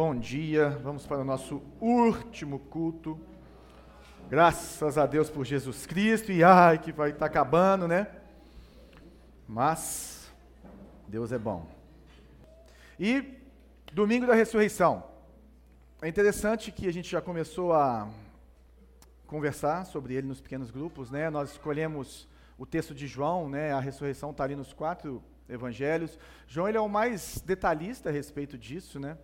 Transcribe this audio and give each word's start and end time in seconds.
Bom 0.00 0.14
dia, 0.14 0.68
vamos 0.84 1.04
para 1.08 1.18
o 1.18 1.24
nosso 1.24 1.60
último 1.80 2.60
culto. 2.60 3.18
Graças 4.30 4.96
a 4.96 5.06
Deus 5.06 5.28
por 5.28 5.44
Jesus 5.44 5.86
Cristo, 5.86 6.30
e 6.30 6.44
ai 6.44 6.78
que 6.78 6.92
vai 6.92 7.08
estar 7.08 7.18
tá 7.18 7.26
acabando, 7.26 7.88
né? 7.88 8.06
Mas 9.48 10.32
Deus 11.08 11.32
é 11.32 11.38
bom. 11.38 11.66
E 12.96 13.42
domingo 13.92 14.24
da 14.24 14.34
ressurreição. 14.34 15.02
É 16.00 16.06
interessante 16.06 16.70
que 16.70 16.86
a 16.86 16.92
gente 16.92 17.10
já 17.10 17.20
começou 17.20 17.72
a 17.72 18.08
conversar 19.26 19.84
sobre 19.84 20.14
ele 20.14 20.28
nos 20.28 20.40
pequenos 20.40 20.70
grupos, 20.70 21.10
né? 21.10 21.28
Nós 21.28 21.50
escolhemos 21.50 22.28
o 22.56 22.64
texto 22.64 22.94
de 22.94 23.08
João, 23.08 23.48
né? 23.48 23.72
A 23.72 23.80
ressurreição 23.80 24.30
está 24.30 24.44
ali 24.44 24.54
nos 24.54 24.72
quatro 24.72 25.20
evangelhos. 25.48 26.16
João 26.46 26.68
ele 26.68 26.78
é 26.78 26.80
o 26.80 26.88
mais 26.88 27.42
detalhista 27.44 28.10
a 28.10 28.12
respeito 28.12 28.56
disso, 28.56 29.00
né? 29.00 29.18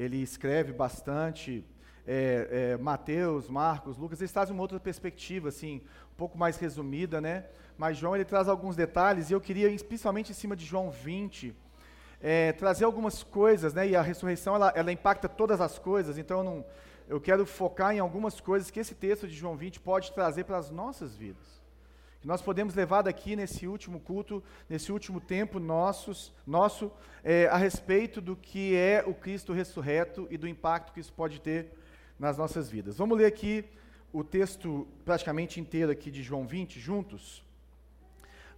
Ele 0.00 0.16
escreve 0.22 0.72
bastante. 0.72 1.62
É, 2.06 2.72
é, 2.72 2.76
Mateus, 2.78 3.48
Marcos, 3.48 3.98
Lucas, 3.98 4.20
eles 4.20 4.32
trazem 4.32 4.54
uma 4.54 4.62
outra 4.62 4.80
perspectiva, 4.80 5.50
assim, 5.50 5.82
um 6.12 6.16
pouco 6.16 6.38
mais 6.38 6.56
resumida, 6.56 7.20
né? 7.20 7.44
Mas 7.76 7.98
João 7.98 8.16
ele 8.16 8.24
traz 8.24 8.48
alguns 8.48 8.74
detalhes 8.74 9.28
e 9.28 9.34
eu 9.34 9.40
queria, 9.40 9.68
principalmente 9.84 10.30
em 10.32 10.34
cima 10.34 10.56
de 10.56 10.64
João 10.64 10.90
20, 10.90 11.54
é, 12.20 12.52
trazer 12.52 12.84
algumas 12.84 13.22
coisas, 13.22 13.74
né? 13.74 13.88
E 13.88 13.94
a 13.94 14.00
ressurreição 14.00 14.54
ela, 14.54 14.72
ela 14.74 14.90
impacta 14.90 15.28
todas 15.28 15.60
as 15.60 15.78
coisas, 15.78 16.16
então 16.16 16.38
eu, 16.38 16.44
não, 16.44 16.64
eu 17.06 17.20
quero 17.20 17.44
focar 17.44 17.94
em 17.94 17.98
algumas 17.98 18.40
coisas 18.40 18.70
que 18.70 18.80
esse 18.80 18.94
texto 18.94 19.28
de 19.28 19.34
João 19.34 19.54
20 19.54 19.80
pode 19.80 20.12
trazer 20.12 20.44
para 20.44 20.56
as 20.56 20.70
nossas 20.70 21.14
vidas 21.14 21.59
que 22.20 22.26
nós 22.26 22.42
podemos 22.42 22.74
levar 22.74 23.02
daqui 23.02 23.34
nesse 23.34 23.66
último 23.66 23.98
culto, 23.98 24.42
nesse 24.68 24.92
último 24.92 25.20
tempo 25.20 25.58
nossos, 25.58 26.32
nosso, 26.46 26.92
é, 27.24 27.46
a 27.46 27.56
respeito 27.56 28.20
do 28.20 28.36
que 28.36 28.76
é 28.76 29.02
o 29.06 29.14
Cristo 29.14 29.54
ressurreto 29.54 30.28
e 30.30 30.36
do 30.36 30.46
impacto 30.46 30.92
que 30.92 31.00
isso 31.00 31.12
pode 31.12 31.40
ter 31.40 31.72
nas 32.18 32.36
nossas 32.36 32.68
vidas. 32.68 32.98
Vamos 32.98 33.16
ler 33.16 33.24
aqui 33.24 33.64
o 34.12 34.22
texto 34.22 34.86
praticamente 35.02 35.58
inteiro 35.58 35.90
aqui 35.90 36.10
de 36.10 36.22
João 36.22 36.46
20 36.46 36.78
juntos. 36.78 37.42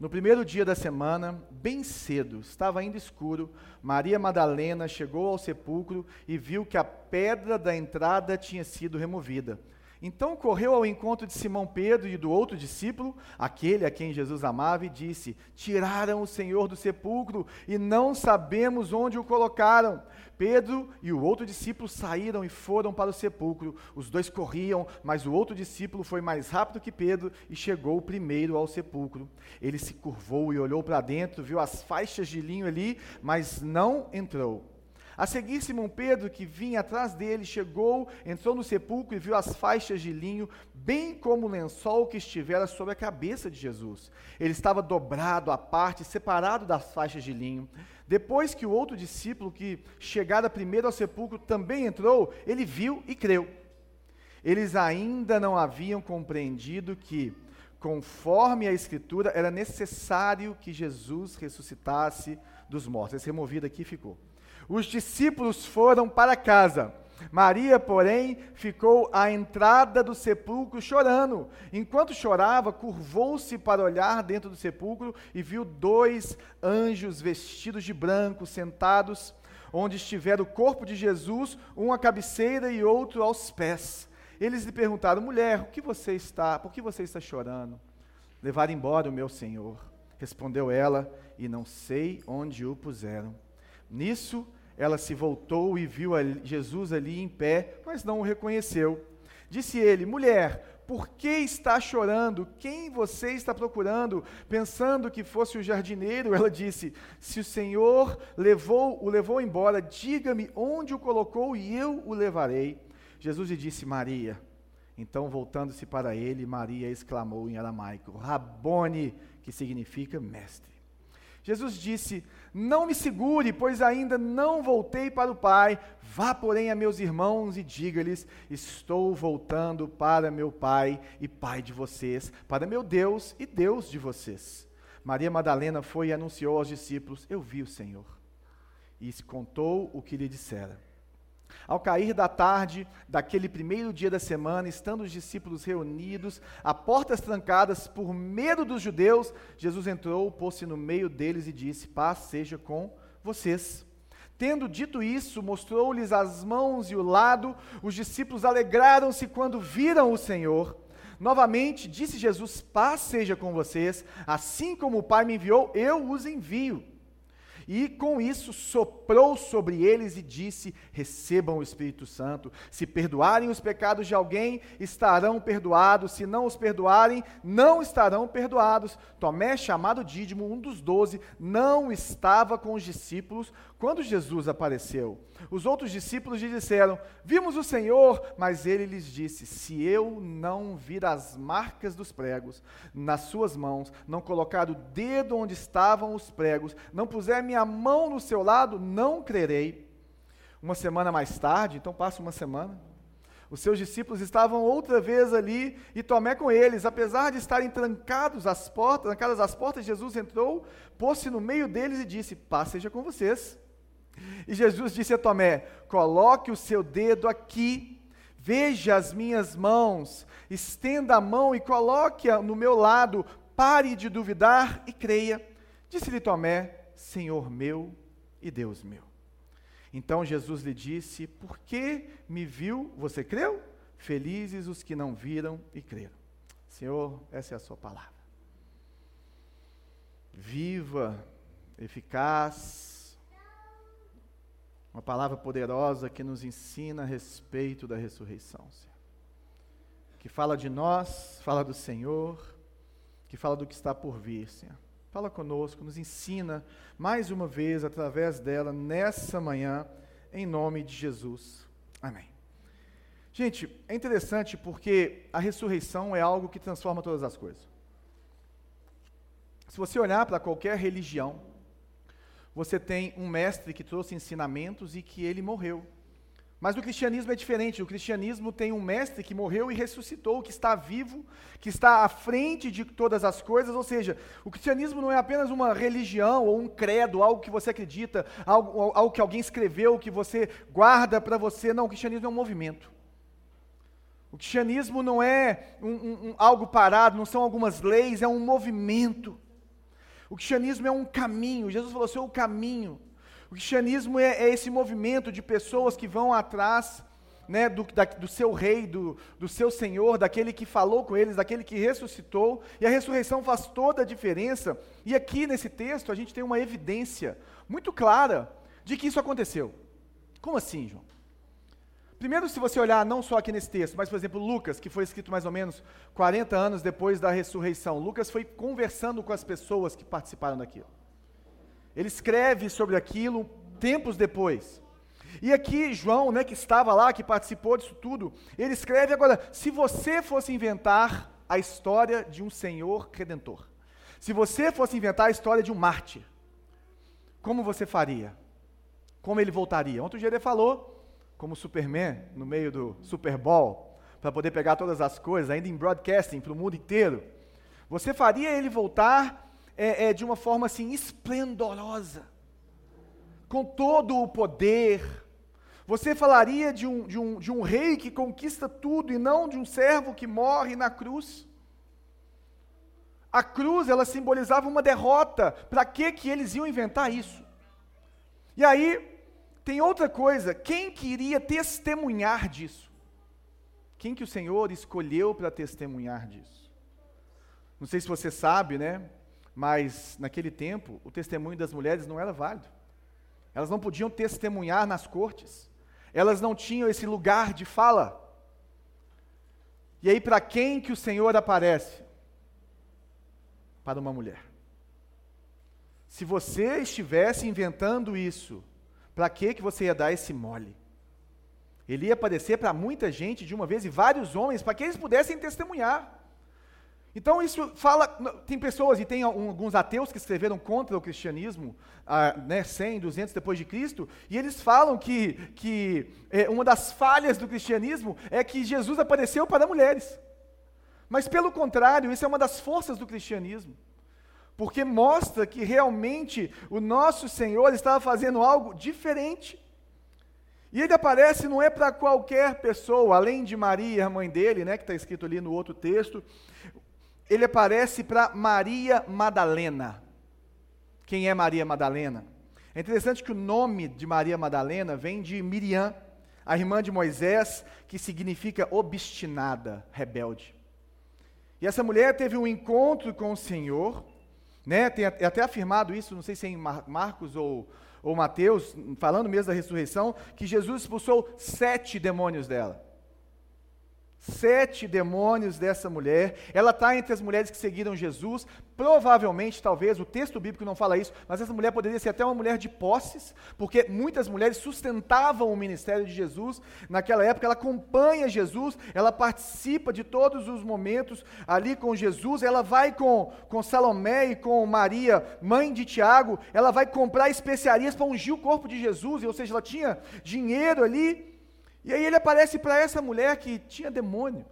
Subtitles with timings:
[0.00, 3.48] No primeiro dia da semana, bem cedo, estava ainda escuro,
[3.80, 9.60] Maria Madalena chegou ao sepulcro e viu que a pedra da entrada tinha sido removida.
[10.02, 14.42] Então correu ao encontro de Simão Pedro e do outro discípulo, aquele a quem Jesus
[14.42, 20.02] amava, e disse: Tiraram o Senhor do sepulcro e não sabemos onde o colocaram.
[20.36, 23.76] Pedro e o outro discípulo saíram e foram para o sepulcro.
[23.94, 28.56] Os dois corriam, mas o outro discípulo foi mais rápido que Pedro e chegou primeiro
[28.56, 29.30] ao sepulcro.
[29.60, 34.08] Ele se curvou e olhou para dentro, viu as faixas de linho ali, mas não
[34.12, 34.71] entrou.
[35.16, 39.54] A seguir, Simão Pedro, que vinha atrás dele, chegou, entrou no sepulcro e viu as
[39.54, 44.10] faixas de linho, bem como o lençol que estivera sobre a cabeça de Jesus.
[44.40, 47.68] Ele estava dobrado à parte, separado das faixas de linho.
[48.08, 53.14] Depois que o outro discípulo, que chegara primeiro ao sepulcro, também entrou, ele viu e
[53.14, 53.48] creu.
[54.44, 57.32] Eles ainda não haviam compreendido que,
[57.78, 62.38] conforme a Escritura, era necessário que Jesus ressuscitasse
[62.68, 63.14] dos mortos.
[63.14, 64.18] Esse removido aqui ficou.
[64.68, 66.92] Os discípulos foram para casa.
[67.30, 71.48] Maria, porém, ficou à entrada do sepulcro chorando.
[71.72, 78.44] Enquanto chorava, curvou-se para olhar dentro do sepulcro e viu dois anjos vestidos de branco
[78.44, 79.34] sentados
[79.72, 84.08] onde estivera o corpo de Jesus, um à cabeceira e outro aos pés.
[84.40, 86.58] Eles lhe perguntaram: "Mulher, o que você está?
[86.58, 87.80] Por que você está chorando?"
[88.42, 89.78] "Levar embora o meu Senhor."
[90.18, 93.34] Respondeu ela: "E não sei onde o puseram."
[93.92, 99.04] Nisso, ela se voltou e viu Jesus ali em pé, mas não o reconheceu.
[99.50, 102.48] Disse ele: Mulher, por que está chorando?
[102.58, 104.24] Quem você está procurando?
[104.48, 110.50] Pensando que fosse o jardineiro, ela disse: Se o Senhor levou, o levou embora, diga-me
[110.56, 112.80] onde o colocou e eu o levarei.
[113.20, 114.40] Jesus lhe disse: Maria.
[114.96, 120.72] Então, voltando-se para ele, Maria exclamou em aramaico: Rabone, que significa mestre.
[121.42, 122.24] Jesus disse:
[122.54, 125.78] Não me segure, pois ainda não voltei para o Pai.
[126.02, 131.72] Vá, porém, a meus irmãos e diga-lhes: Estou voltando para meu Pai e Pai de
[131.72, 134.68] vocês, para meu Deus e Deus de vocês.
[135.02, 138.04] Maria Madalena foi e anunciou aos discípulos: Eu vi o Senhor.
[139.00, 140.78] E contou o que lhe dissera.
[141.66, 147.20] Ao cair da tarde daquele primeiro dia da semana, estando os discípulos reunidos, a portas
[147.20, 152.58] trancadas por medo dos judeus, Jesus entrou, pôs-se no meio deles e disse: Paz seja
[152.58, 152.92] com
[153.22, 153.86] vocês.
[154.36, 157.54] Tendo dito isso, mostrou-lhes as mãos e o lado.
[157.82, 160.76] Os discípulos alegraram-se quando viram o Senhor.
[161.20, 164.04] Novamente disse Jesus: Paz seja com vocês.
[164.26, 166.82] Assim como o Pai me enviou, eu os envio.
[167.66, 172.52] E com isso soprou sobre eles e disse: Recebam o Espírito Santo.
[172.70, 176.12] Se perdoarem os pecados de alguém, estarão perdoados.
[176.12, 178.98] Se não os perdoarem, não estarão perdoados.
[179.18, 183.52] Tomé, chamado Dídimo, um dos doze, não estava com os discípulos
[183.82, 185.18] quando Jesus apareceu.
[185.50, 190.76] Os outros discípulos lhe disseram: Vimos o Senhor, mas ele lhes disse: Se eu não
[190.76, 192.62] vir as marcas dos pregos
[192.94, 198.08] nas suas mãos, não colocar o dedo onde estavam os pregos, não puser minha mão
[198.08, 199.90] no seu lado, não crerei.
[200.62, 202.80] Uma semana mais tarde, então passa uma semana,
[203.50, 208.46] os seus discípulos estavam outra vez ali e Tomé com eles, apesar de estarem trancados
[208.46, 210.64] as portas, trancadas as portas, Jesus entrou,
[210.96, 213.60] pôs-se no meio deles e disse: Paz seja com vocês.
[214.46, 218.00] E Jesus disse a Tomé: Coloque o seu dedo aqui,
[218.38, 223.24] veja as minhas mãos, estenda a mão e coloque-a no meu lado,
[223.56, 225.46] pare de duvidar e creia.
[225.88, 227.94] Disse-lhe Tomé: Senhor meu
[228.40, 229.02] e Deus meu.
[229.92, 232.92] Então Jesus lhe disse: Por que me viu?
[232.96, 233.62] Você creu?
[233.98, 236.22] Felizes os que não viram e creram.
[236.68, 238.10] Senhor, essa é a Sua palavra.
[240.32, 241.24] Viva,
[241.78, 242.91] eficaz,
[244.92, 248.92] uma palavra poderosa que nos ensina a respeito da ressurreição, Senhor.
[250.18, 252.54] Que fala de nós, fala do Senhor,
[253.26, 254.76] que fala do que está por vir, Senhor.
[255.10, 256.64] Fala conosco, nos ensina
[256.98, 259.86] mais uma vez através dela nessa manhã,
[260.32, 261.66] em nome de Jesus.
[262.00, 262.28] Amém.
[263.32, 267.62] Gente, é interessante porque a ressurreição é algo que transforma todas as coisas.
[269.68, 271.40] Se você olhar para qualquer religião,
[272.54, 275.86] você tem um mestre que trouxe ensinamentos e que ele morreu.
[276.62, 277.82] Mas o cristianismo é diferente.
[277.82, 281.26] O cristianismo tem um mestre que morreu e ressuscitou, que está vivo,
[281.60, 283.74] que está à frente de todas as coisas.
[283.74, 287.70] Ou seja, o cristianismo não é apenas uma religião ou um credo, algo que você
[287.70, 291.74] acredita, algo, algo que alguém escreveu, que você guarda para você.
[291.74, 292.92] Não, o cristianismo é um movimento.
[294.30, 298.38] O cristianismo não é um, um, um, algo parado, não são algumas leis, é um
[298.38, 299.36] movimento.
[300.32, 301.70] O cristianismo é um caminho.
[301.70, 302.98] Jesus falou: "Seu caminho".
[303.50, 307.04] O cristianismo é, é esse movimento de pessoas que vão atrás
[307.46, 311.36] né, do, da, do, seu rei, do, do, seu senhor, daquele que falou com eles,
[311.36, 314.80] daquele que ressuscitou, e a ressurreição faz toda a diferença.
[315.04, 317.36] E aqui nesse texto a gente tem uma evidência
[317.68, 318.50] muito clara
[318.86, 319.74] de que isso aconteceu.
[320.40, 321.04] Como assim, João?
[322.22, 325.02] Primeiro, se você olhar não só aqui nesse texto, mas por exemplo, Lucas, que foi
[325.02, 325.82] escrito mais ou menos
[326.14, 330.86] 40 anos depois da ressurreição, Lucas foi conversando com as pessoas que participaram daquilo.
[331.96, 334.80] Ele escreve sobre aquilo tempos depois.
[335.42, 339.72] E aqui João, né, que estava lá, que participou disso tudo, ele escreve agora: se
[339.72, 343.66] você fosse inventar a história de um Senhor redentor,
[344.20, 346.22] se você fosse inventar a história de um mártir,
[347.42, 348.32] como você faria?
[349.20, 350.00] Como ele voltaria?
[350.04, 350.92] Ontem dia ele falou,
[351.42, 355.76] como Superman, no meio do Super Bowl, para poder pegar todas as coisas, ainda em
[355.76, 357.20] broadcasting para o mundo inteiro.
[357.90, 362.22] Você faria ele voltar é, é, de uma forma assim esplendorosa,
[363.48, 365.26] com todo o poder.
[365.84, 369.56] Você falaria de um, de, um, de um rei que conquista tudo e não de
[369.56, 371.44] um servo que morre na cruz?
[373.32, 375.50] A cruz, ela simbolizava uma derrota.
[375.50, 377.44] Para que que eles iam inventar isso?
[378.56, 379.11] E aí,
[379.64, 382.90] tem outra coisa, quem queria testemunhar disso?
[383.96, 386.70] Quem que o Senhor escolheu para testemunhar disso?
[387.78, 389.08] Não sei se você sabe, né?
[389.54, 392.68] Mas naquele tempo, o testemunho das mulheres não era válido.
[393.54, 395.70] Elas não podiam testemunhar nas cortes.
[396.12, 398.18] Elas não tinham esse lugar de fala.
[400.02, 402.02] E aí, para quem que o Senhor aparece?
[403.84, 404.42] Para uma mulher.
[406.08, 408.64] Se você estivesse inventando isso,
[409.14, 410.76] para que que você ia dar esse mole?
[411.88, 414.96] Ele ia aparecer para muita gente de uma vez e vários homens, para que eles
[414.96, 416.20] pudessem testemunhar.
[417.14, 418.08] Então isso fala,
[418.46, 421.76] tem pessoas e tem alguns ateus que escreveram contra o cristianismo,
[422.06, 426.90] ah, né, 100, 200 depois de Cristo, e eles falam que, que é, uma das
[426.92, 430.18] falhas do cristianismo é que Jesus apareceu para mulheres.
[431.06, 433.76] Mas pelo contrário, isso é uma das forças do cristianismo,
[434.56, 439.58] porque mostra que realmente o nosso Senhor estava fazendo algo diferente.
[440.72, 444.76] E ele aparece não é para qualquer pessoa, além de Maria, a mãe dele, né,
[444.76, 446.22] que está escrito ali no outro texto,
[447.28, 450.02] ele aparece para Maria Madalena.
[451.04, 452.24] Quem é Maria Madalena?
[452.74, 455.94] É interessante que o nome de Maria Madalena vem de Miriam,
[456.44, 460.54] a irmã de Moisés, que significa obstinada, rebelde.
[461.60, 464.02] E essa mulher teve um encontro com o Senhor,
[464.64, 464.90] né?
[464.90, 467.68] Tem é até afirmado isso, não sei se é em Marcos ou,
[468.02, 472.91] ou Mateus, falando mesmo da ressurreição, que Jesus expulsou sete demônios dela
[474.22, 476.36] sete demônios dessa mulher.
[476.54, 478.46] Ela está entre as mulheres que seguiram Jesus.
[478.76, 482.34] Provavelmente, talvez, o texto bíblico não fala isso, mas essa mulher poderia ser até uma
[482.34, 486.62] mulher de posses, porque muitas mulheres sustentavam o ministério de Jesus.
[486.88, 492.44] Naquela época, ela acompanha Jesus, ela participa de todos os momentos ali com Jesus.
[492.44, 497.96] Ela vai com, com Salomé e com Maria, mãe de Tiago, ela vai comprar especiarias
[497.96, 501.31] para ungir o corpo de Jesus, ou seja, ela tinha dinheiro ali
[501.84, 504.44] e aí ele aparece para essa mulher que tinha demônio.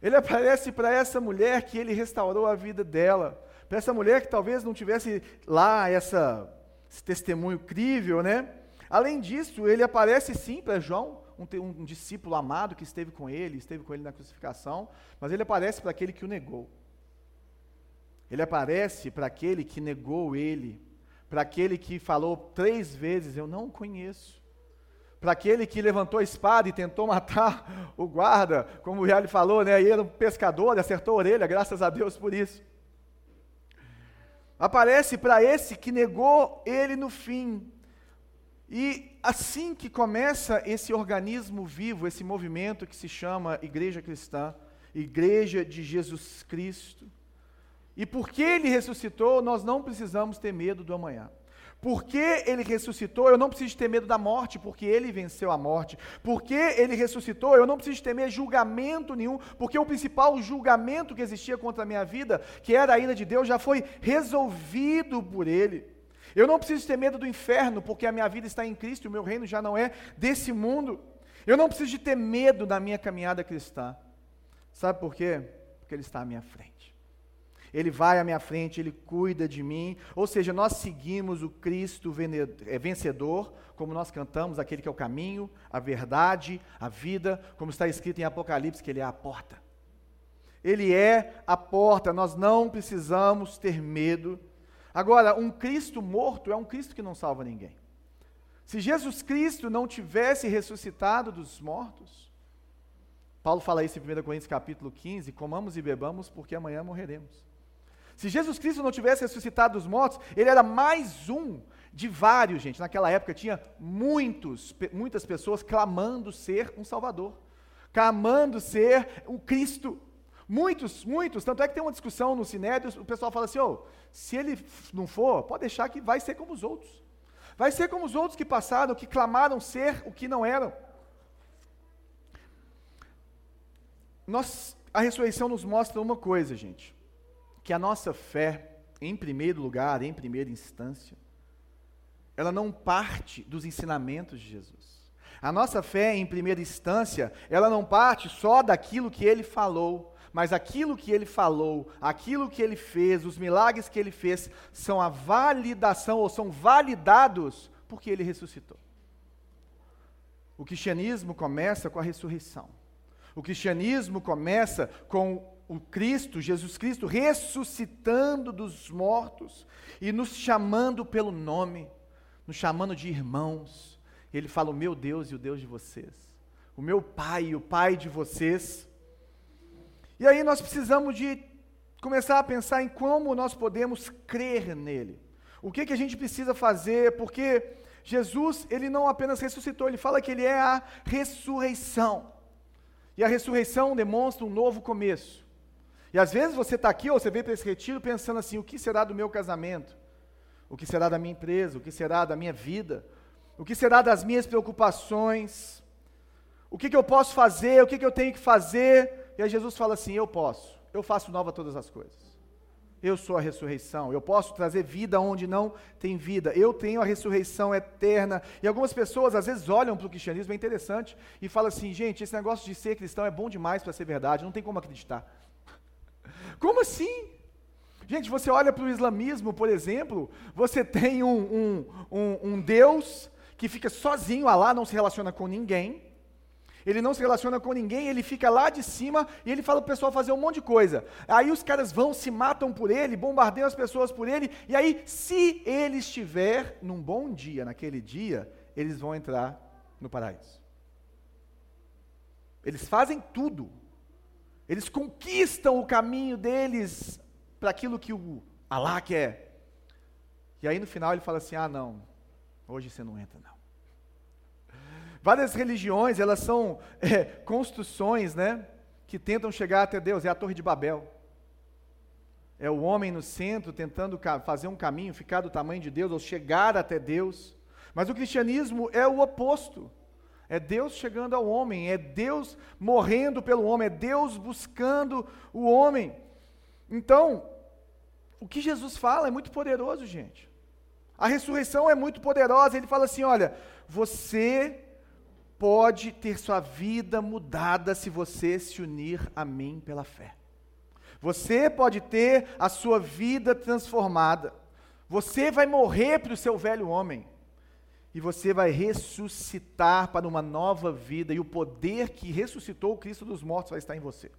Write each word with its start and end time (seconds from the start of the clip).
Ele 0.00 0.14
aparece 0.14 0.70
para 0.70 0.92
essa 0.92 1.20
mulher 1.20 1.62
que 1.62 1.78
ele 1.78 1.92
restaurou 1.92 2.46
a 2.46 2.54
vida 2.54 2.84
dela. 2.84 3.42
Para 3.68 3.78
essa 3.78 3.92
mulher 3.92 4.20
que 4.20 4.28
talvez 4.28 4.62
não 4.62 4.72
tivesse 4.72 5.22
lá 5.46 5.88
essa, 5.88 6.48
esse 6.88 7.02
testemunho 7.02 7.58
crível, 7.58 8.22
né? 8.22 8.48
Além 8.88 9.20
disso, 9.20 9.66
ele 9.66 9.82
aparece 9.82 10.32
sim 10.34 10.62
para 10.62 10.78
João, 10.78 11.22
um, 11.36 11.44
um, 11.80 11.84
discípulo 11.84 12.36
amado 12.36 12.76
que 12.76 12.84
esteve 12.84 13.10
com 13.10 13.28
ele, 13.28 13.58
esteve 13.58 13.82
com 13.82 13.92
ele 13.92 14.04
na 14.04 14.12
crucificação, 14.12 14.88
mas 15.20 15.32
ele 15.32 15.42
aparece 15.42 15.82
para 15.82 15.90
aquele 15.90 16.12
que 16.12 16.24
o 16.24 16.28
negou. 16.28 16.70
Ele 18.30 18.42
aparece 18.42 19.10
para 19.10 19.26
aquele 19.26 19.64
que 19.64 19.80
negou 19.80 20.36
ele, 20.36 20.80
para 21.28 21.42
aquele 21.42 21.76
que 21.76 21.98
falou 21.98 22.36
três 22.36 22.94
vezes: 22.94 23.36
Eu 23.36 23.48
não 23.48 23.64
o 23.64 23.70
conheço. 23.70 24.40
Para 25.26 25.32
aquele 25.32 25.66
que 25.66 25.82
levantou 25.82 26.20
a 26.20 26.22
espada 26.22 26.68
e 26.68 26.72
tentou 26.72 27.04
matar 27.04 27.92
o 27.96 28.06
guarda, 28.06 28.62
como 28.84 29.00
o 29.00 29.06
Yali 29.08 29.26
falou, 29.26 29.64
né? 29.64 29.82
E 29.82 29.90
era 29.90 30.00
um 30.00 30.06
pescador, 30.06 30.78
acertou 30.78 31.14
a 31.14 31.16
orelha, 31.16 31.48
graças 31.48 31.82
a 31.82 31.90
Deus 31.90 32.16
por 32.16 32.32
isso. 32.32 32.62
Aparece 34.56 35.18
para 35.18 35.42
esse 35.42 35.74
que 35.74 35.90
negou 35.90 36.62
ele 36.64 36.94
no 36.94 37.10
fim. 37.10 37.68
E 38.70 39.18
assim 39.20 39.74
que 39.74 39.90
começa 39.90 40.62
esse 40.64 40.94
organismo 40.94 41.66
vivo, 41.66 42.06
esse 42.06 42.22
movimento 42.22 42.86
que 42.86 42.94
se 42.94 43.08
chama 43.08 43.58
Igreja 43.60 44.00
Cristã, 44.00 44.54
Igreja 44.94 45.64
de 45.64 45.82
Jesus 45.82 46.44
Cristo, 46.44 47.04
e 47.96 48.06
porque 48.06 48.44
ele 48.44 48.68
ressuscitou, 48.68 49.42
nós 49.42 49.64
não 49.64 49.82
precisamos 49.82 50.38
ter 50.38 50.52
medo 50.52 50.84
do 50.84 50.94
amanhã. 50.94 51.28
Porque 51.80 52.42
ele 52.46 52.62
ressuscitou, 52.62 53.28
eu 53.28 53.38
não 53.38 53.48
preciso 53.48 53.76
ter 53.76 53.88
medo 53.88 54.06
da 54.06 54.16
morte, 54.16 54.58
porque 54.58 54.86
ele 54.86 55.12
venceu 55.12 55.50
a 55.50 55.58
morte. 55.58 55.98
Porque 56.22 56.54
ele 56.54 56.96
ressuscitou, 56.96 57.54
eu 57.54 57.66
não 57.66 57.76
preciso 57.76 58.02
temer 58.02 58.30
julgamento 58.30 59.14
nenhum, 59.14 59.38
porque 59.58 59.78
o 59.78 59.86
principal 59.86 60.40
julgamento 60.40 61.14
que 61.14 61.22
existia 61.22 61.56
contra 61.58 61.82
a 61.82 61.86
minha 61.86 62.04
vida, 62.04 62.40
que 62.62 62.74
era 62.74 62.94
a 62.94 62.98
ira 62.98 63.14
de 63.14 63.24
Deus, 63.24 63.46
já 63.46 63.58
foi 63.58 63.84
resolvido 64.00 65.22
por 65.22 65.46
ele. 65.46 65.84
Eu 66.34 66.46
não 66.46 66.58
preciso 66.58 66.86
ter 66.86 66.96
medo 66.96 67.18
do 67.18 67.26
inferno, 67.26 67.80
porque 67.80 68.06
a 68.06 68.12
minha 68.12 68.28
vida 68.28 68.46
está 68.46 68.64
em 68.66 68.74
Cristo 68.74 69.04
e 69.04 69.08
o 69.08 69.10
meu 69.10 69.22
reino 69.22 69.46
já 69.46 69.60
não 69.62 69.76
é 69.76 69.92
desse 70.16 70.52
mundo. 70.52 71.00
Eu 71.46 71.56
não 71.56 71.68
preciso 71.68 71.90
de 71.92 71.98
ter 71.98 72.16
medo 72.16 72.66
da 72.66 72.80
minha 72.80 72.98
caminhada 72.98 73.44
cristã. 73.44 73.96
Sabe 74.72 74.98
por 74.98 75.14
quê? 75.14 75.42
Porque 75.78 75.94
Ele 75.94 76.02
está 76.02 76.20
à 76.20 76.24
minha 76.24 76.42
frente. 76.42 76.95
Ele 77.76 77.90
vai 77.90 78.18
à 78.18 78.24
minha 78.24 78.40
frente, 78.40 78.80
Ele 78.80 78.90
cuida 78.90 79.46
de 79.46 79.62
mim. 79.62 79.98
Ou 80.14 80.26
seja, 80.26 80.50
nós 80.50 80.76
seguimos 80.76 81.42
o 81.42 81.50
Cristo 81.50 82.10
é, 82.66 82.78
vencedor, 82.78 83.52
como 83.76 83.92
nós 83.92 84.10
cantamos, 84.10 84.58
aquele 84.58 84.80
que 84.80 84.88
é 84.88 84.90
o 84.90 84.94
caminho, 84.94 85.50
a 85.70 85.78
verdade, 85.78 86.58
a 86.80 86.88
vida, 86.88 87.38
como 87.58 87.70
está 87.70 87.86
escrito 87.86 88.18
em 88.18 88.24
Apocalipse, 88.24 88.82
que 88.82 88.90
Ele 88.90 89.00
é 89.00 89.04
a 89.04 89.12
porta. 89.12 89.60
Ele 90.64 90.94
é 90.94 91.42
a 91.46 91.54
porta, 91.54 92.14
nós 92.14 92.34
não 92.34 92.70
precisamos 92.70 93.58
ter 93.58 93.82
medo. 93.82 94.40
Agora, 94.94 95.38
um 95.38 95.50
Cristo 95.50 96.00
morto 96.00 96.50
é 96.50 96.56
um 96.56 96.64
Cristo 96.64 96.94
que 96.94 97.02
não 97.02 97.14
salva 97.14 97.44
ninguém. 97.44 97.76
Se 98.64 98.80
Jesus 98.80 99.20
Cristo 99.20 99.68
não 99.68 99.86
tivesse 99.86 100.48
ressuscitado 100.48 101.30
dos 101.30 101.60
mortos, 101.60 102.32
Paulo 103.42 103.60
fala 103.60 103.84
isso 103.84 103.98
em 103.98 104.02
1 104.02 104.22
Coríntios 104.22 104.46
capítulo 104.46 104.90
15, 104.90 105.30
comamos 105.32 105.76
e 105.76 105.82
bebamos 105.82 106.30
porque 106.30 106.54
amanhã 106.54 106.82
morreremos. 106.82 107.44
Se 108.16 108.30
Jesus 108.30 108.58
Cristo 108.58 108.82
não 108.82 108.90
tivesse 108.90 109.20
ressuscitado 109.22 109.74
dos 109.74 109.86
mortos, 109.86 110.18
ele 110.34 110.48
era 110.48 110.62
mais 110.62 111.28
um 111.28 111.60
de 111.92 112.08
vários, 112.08 112.62
gente. 112.62 112.80
Naquela 112.80 113.10
época 113.10 113.34
tinha 113.34 113.60
muitos, 113.78 114.74
muitas 114.90 115.26
pessoas 115.26 115.62
clamando 115.62 116.32
ser 116.32 116.72
um 116.78 116.84
Salvador, 116.84 117.34
clamando 117.92 118.58
ser 118.58 119.22
o 119.26 119.38
Cristo. 119.38 120.00
Muitos, 120.48 121.04
muitos. 121.04 121.44
Tanto 121.44 121.62
é 121.62 121.68
que 121.68 121.74
tem 121.74 121.82
uma 121.82 121.92
discussão 121.92 122.34
no 122.34 122.44
Sinédrio, 122.44 123.02
o 123.02 123.04
pessoal 123.04 123.30
fala 123.30 123.44
assim: 123.44 123.58
oh, 123.58 123.82
se 124.10 124.34
ele 124.34 124.64
não 124.94 125.06
for, 125.06 125.42
pode 125.42 125.60
deixar 125.60 125.86
que 125.90 126.00
vai 126.00 126.18
ser 126.18 126.36
como 126.36 126.54
os 126.54 126.64
outros. 126.64 127.04
Vai 127.54 127.70
ser 127.70 127.88
como 127.88 128.06
os 128.06 128.14
outros 128.14 128.36
que 128.36 128.44
passaram, 128.46 128.94
que 128.94 129.06
clamaram 129.06 129.60
ser 129.60 130.02
o 130.06 130.12
que 130.12 130.26
não 130.26 130.44
eram. 130.44 130.72
Nós, 134.26 134.74
a 134.92 135.02
ressurreição 135.02 135.48
nos 135.50 135.64
mostra 135.64 136.00
uma 136.00 136.16
coisa, 136.16 136.56
gente 136.56 136.95
que 137.66 137.72
a 137.72 137.80
nossa 137.80 138.14
fé, 138.14 138.76
em 139.00 139.16
primeiro 139.16 139.60
lugar, 139.60 140.00
em 140.00 140.12
primeira 140.12 140.48
instância, 140.48 141.16
ela 142.36 142.52
não 142.52 142.70
parte 142.70 143.42
dos 143.42 143.64
ensinamentos 143.64 144.40
de 144.40 144.48
Jesus. 144.48 145.10
A 145.42 145.50
nossa 145.50 145.82
fé, 145.82 146.14
em 146.14 146.24
primeira 146.24 146.60
instância, 146.60 147.32
ela 147.50 147.68
não 147.68 147.84
parte 147.84 148.28
só 148.28 148.62
daquilo 148.62 149.10
que 149.10 149.24
ele 149.24 149.42
falou, 149.42 150.14
mas 150.32 150.52
aquilo 150.52 150.96
que 150.96 151.10
ele 151.10 151.26
falou, 151.26 151.90
aquilo 152.00 152.48
que 152.48 152.62
ele 152.62 152.76
fez, 152.76 153.26
os 153.26 153.36
milagres 153.36 153.88
que 153.88 153.98
ele 153.98 154.12
fez, 154.12 154.48
são 154.72 155.00
a 155.00 155.08
validação, 155.08 156.18
ou 156.18 156.28
são 156.28 156.52
validados 156.52 157.68
porque 157.88 158.08
ele 158.08 158.22
ressuscitou. 158.22 158.78
O 160.56 160.64
cristianismo 160.64 161.34
começa 161.34 161.90
com 161.90 161.98
a 161.98 162.02
ressurreição. 162.02 162.68
O 163.34 163.42
cristianismo 163.42 164.20
começa 164.20 164.86
com 165.08 165.55
o 165.68 165.80
Cristo, 165.80 166.40
Jesus 166.40 166.78
Cristo, 166.78 167.06
ressuscitando 167.06 168.52
dos 168.52 168.88
mortos 168.88 169.66
e 170.00 170.12
nos 170.12 170.34
chamando 170.34 171.04
pelo 171.04 171.32
nome, 171.32 171.88
nos 172.46 172.56
chamando 172.56 172.94
de 172.94 173.08
irmãos. 173.08 174.00
Ele 174.32 174.48
fala: 174.48 174.70
O 174.70 174.74
meu 174.74 174.94
Deus 174.94 175.30
e 175.30 175.34
o 175.34 175.38
Deus 175.38 175.60
de 175.60 175.66
vocês, 175.66 176.14
o 176.76 176.82
meu 176.82 177.02
Pai 177.02 177.46
e 177.46 177.56
o 177.56 177.60
Pai 177.60 177.96
de 177.96 178.08
vocês. 178.08 178.88
E 180.18 180.26
aí 180.26 180.42
nós 180.42 180.60
precisamos 180.60 181.16
de 181.16 181.42
começar 182.00 182.38
a 182.38 182.44
pensar 182.44 182.82
em 182.82 182.88
como 182.88 183.34
nós 183.34 183.54
podemos 183.54 184.08
crer 184.26 184.74
nele. 184.76 185.20
O 185.60 185.72
que, 185.72 185.84
que 185.84 185.92
a 185.92 185.96
gente 185.96 186.16
precisa 186.16 186.54
fazer, 186.54 187.16
porque 187.16 187.76
Jesus, 188.04 188.66
ele 188.70 188.88
não 188.88 189.08
apenas 189.08 189.40
ressuscitou, 189.40 189.88
ele 189.88 189.96
fala 189.96 190.20
que 190.20 190.30
ele 190.30 190.44
é 190.44 190.60
a 190.60 190.82
ressurreição. 191.04 192.32
E 193.16 193.24
a 193.24 193.28
ressurreição 193.28 193.96
demonstra 193.96 194.44
um 194.44 194.50
novo 194.50 194.80
começo. 194.80 195.45
E 196.16 196.18
às 196.18 196.32
vezes 196.32 196.56
você 196.56 196.76
está 196.76 196.88
aqui 196.88 197.10
ou 197.10 197.20
você 197.20 197.30
veio 197.30 197.44
para 197.44 197.52
esse 197.52 197.62
retiro 197.62 198.00
pensando 198.00 198.38
assim: 198.38 198.56
o 198.56 198.64
que 198.64 198.78
será 198.78 199.04
do 199.04 199.14
meu 199.14 199.28
casamento? 199.28 199.94
O 200.66 200.74
que 200.74 200.86
será 200.86 201.10
da 201.10 201.18
minha 201.18 201.32
empresa? 201.32 201.76
O 201.76 201.80
que 201.82 201.90
será 201.90 202.24
da 202.24 202.34
minha 202.34 202.54
vida? 202.54 203.04
O 203.58 203.66
que 203.66 203.74
será 203.74 204.00
das 204.00 204.24
minhas 204.24 204.46
preocupações? 204.46 205.82
O 206.70 206.78
que, 206.78 206.88
que 206.88 206.96
eu 206.96 207.04
posso 207.04 207.34
fazer? 207.34 207.82
O 207.82 207.86
que, 207.86 207.98
que 207.98 208.06
eu 208.06 208.10
tenho 208.10 208.32
que 208.32 208.38
fazer? 208.38 209.34
E 209.36 209.42
aí 209.42 209.50
Jesus 209.50 209.76
fala 209.76 209.92
assim: 209.92 210.14
Eu 210.14 210.26
posso, 210.26 210.80
eu 210.94 211.02
faço 211.02 211.30
nova 211.30 211.52
todas 211.52 211.76
as 211.76 211.90
coisas. 211.90 212.16
Eu 213.02 213.18
sou 213.18 213.36
a 213.36 213.40
ressurreição, 213.42 214.10
eu 214.10 214.22
posso 214.22 214.54
trazer 214.54 214.84
vida 214.84 215.20
onde 215.20 215.46
não 215.46 215.74
tem 216.00 216.16
vida, 216.16 216.50
eu 216.54 216.72
tenho 216.72 217.02
a 217.02 217.04
ressurreição 217.04 217.74
eterna. 217.74 218.40
E 218.62 218.66
algumas 218.66 218.94
pessoas 218.94 219.34
às 219.34 219.44
vezes 219.44 219.68
olham 219.68 219.94
para 219.94 220.06
o 220.06 220.10
cristianismo, 220.10 220.54
é 220.54 220.56
interessante, 220.56 221.14
e 221.42 221.46
falam 221.46 221.68
assim: 221.68 221.92
gente, 221.92 222.24
esse 222.24 222.32
negócio 222.32 222.64
de 222.64 222.74
ser 222.74 222.96
cristão 222.96 223.26
é 223.26 223.30
bom 223.30 223.50
demais 223.50 223.82
para 223.82 223.92
ser 223.92 224.06
verdade, 224.06 224.44
não 224.44 224.50
tem 224.50 224.62
como 224.62 224.78
acreditar. 224.78 225.30
Como 226.58 226.80
assim? 226.80 227.28
Gente, 228.06 228.30
você 228.30 228.50
olha 228.50 228.72
para 228.72 228.84
o 228.84 228.88
islamismo, 228.88 229.52
por 229.52 229.68
exemplo, 229.68 230.30
você 230.54 230.84
tem 230.84 231.22
um, 231.22 231.38
um, 231.38 231.86
um, 232.10 232.38
um 232.42 232.60
Deus 232.60 233.28
que 233.56 233.68
fica 233.68 233.88
sozinho, 233.88 234.46
Allah 234.46 234.72
não 234.72 234.84
se 234.84 234.92
relaciona 234.92 235.32
com 235.32 235.46
ninguém, 235.46 236.02
ele 236.84 237.02
não 237.02 237.12
se 237.12 237.20
relaciona 237.20 237.58
com 237.58 237.72
ninguém, 237.72 238.06
ele 238.06 238.22
fica 238.22 238.48
lá 238.48 238.70
de 238.70 238.80
cima 238.80 239.26
e 239.44 239.50
ele 239.50 239.60
fala 239.60 239.82
para 239.82 239.86
o 239.86 239.92
pessoal 239.92 240.12
fazer 240.12 240.30
um 240.30 240.36
monte 240.36 240.56
de 240.56 240.62
coisa. 240.62 241.04
Aí 241.26 241.50
os 241.50 241.64
caras 241.64 241.90
vão, 241.90 242.14
se 242.14 242.30
matam 242.30 242.72
por 242.72 242.92
ele, 242.92 243.16
bombardeiam 243.16 243.66
as 243.66 243.74
pessoas 243.74 244.12
por 244.12 244.28
ele, 244.28 244.52
e 244.68 244.76
aí, 244.76 245.02
se 245.04 245.62
ele 245.66 245.96
estiver 245.96 246.78
num 246.80 247.02
bom 247.02 247.32
dia, 247.32 247.64
naquele 247.64 248.00
dia, 248.00 248.48
eles 248.76 249.00
vão 249.00 249.16
entrar 249.16 249.60
no 250.00 250.08
paraíso. 250.08 250.62
Eles 252.64 252.86
fazem 252.88 253.20
tudo 253.34 253.68
eles 254.68 254.88
conquistam 254.88 255.78
o 255.78 255.86
caminho 255.86 256.36
deles 256.36 257.20
para 257.60 257.70
aquilo 257.70 257.98
que 257.98 258.12
o 258.12 258.42
Alá 258.68 259.00
quer. 259.00 259.46
E 260.60 260.66
aí 260.66 260.78
no 260.78 260.86
final 260.86 261.12
ele 261.12 261.20
fala 261.20 261.38
assim: 261.38 261.54
ah, 261.56 261.68
não, 261.68 262.02
hoje 262.66 262.90
você 262.90 263.04
não 263.04 263.18
entra, 263.18 263.38
não. 263.38 263.56
Várias 265.22 265.54
religiões, 265.54 266.20
elas 266.20 266.40
são 266.40 266.78
é, 267.00 267.24
construções, 267.24 268.34
né, 268.34 268.66
que 269.06 269.18
tentam 269.18 269.50
chegar 269.50 269.82
até 269.82 270.00
Deus. 270.00 270.24
É 270.24 270.28
a 270.28 270.34
Torre 270.34 270.54
de 270.54 270.62
Babel. 270.62 271.12
É 272.58 272.70
o 272.70 272.80
homem 272.80 273.12
no 273.12 273.20
centro 273.20 273.72
tentando 273.72 274.18
fazer 274.44 274.66
um 274.66 274.76
caminho, 274.76 275.12
ficar 275.12 275.42
do 275.42 275.50
tamanho 275.50 275.80
de 275.80 275.90
Deus, 275.90 276.10
ou 276.10 276.18
chegar 276.18 276.76
até 276.76 276.98
Deus. 276.98 277.56
Mas 277.94 278.08
o 278.08 278.14
cristianismo 278.14 278.88
é 278.92 279.06
o 279.06 279.20
oposto. 279.20 279.90
É 280.48 280.60
Deus 280.60 280.92
chegando 280.92 281.34
ao 281.34 281.46
homem, 281.46 281.90
é 281.90 281.98
Deus 281.98 282.56
morrendo 282.78 283.42
pelo 283.42 283.64
homem, 283.64 283.86
é 283.86 283.90
Deus 283.90 284.36
buscando 284.36 285.26
o 285.52 285.68
homem. 285.68 286.14
Então, 286.88 287.44
o 288.38 288.46
que 288.46 288.60
Jesus 288.60 288.96
fala 288.96 289.26
é 289.26 289.30
muito 289.30 289.50
poderoso, 289.50 290.06
gente. 290.06 290.48
A 291.18 291.26
ressurreição 291.26 291.90
é 291.90 291.94
muito 291.94 292.20
poderosa. 292.20 292.76
Ele 292.76 292.86
fala 292.86 293.06
assim: 293.06 293.24
olha, 293.24 293.56
você 293.88 294.84
pode 295.58 296.12
ter 296.12 296.38
sua 296.38 296.60
vida 296.60 297.20
mudada 297.20 297.94
se 297.94 298.10
você 298.10 298.58
se 298.58 298.82
unir 298.82 299.20
a 299.34 299.44
mim 299.44 299.82
pela 299.84 300.04
fé. 300.04 300.34
Você 301.20 301.68
pode 301.68 302.00
ter 302.00 302.46
a 302.58 302.68
sua 302.68 303.00
vida 303.00 303.54
transformada. 303.54 304.52
Você 305.08 305.50
vai 305.50 305.66
morrer 305.66 306.18
para 306.18 306.34
o 306.34 306.36
seu 306.36 306.56
velho 306.56 306.88
homem 306.88 307.26
e 308.16 308.20
você 308.20 308.54
vai 308.54 308.70
ressuscitar 308.70 310.08
para 310.08 310.26
uma 310.26 310.40
nova 310.40 310.90
vida, 310.90 311.34
e 311.34 311.38
o 311.38 311.44
poder 311.44 312.08
que 312.08 312.32
ressuscitou 312.32 312.94
o 312.94 312.96
Cristo 312.96 313.26
dos 313.26 313.42
mortos 313.42 313.72
vai 313.72 313.78
estar 313.78 313.94
em 313.94 314.00
você. 314.00 314.30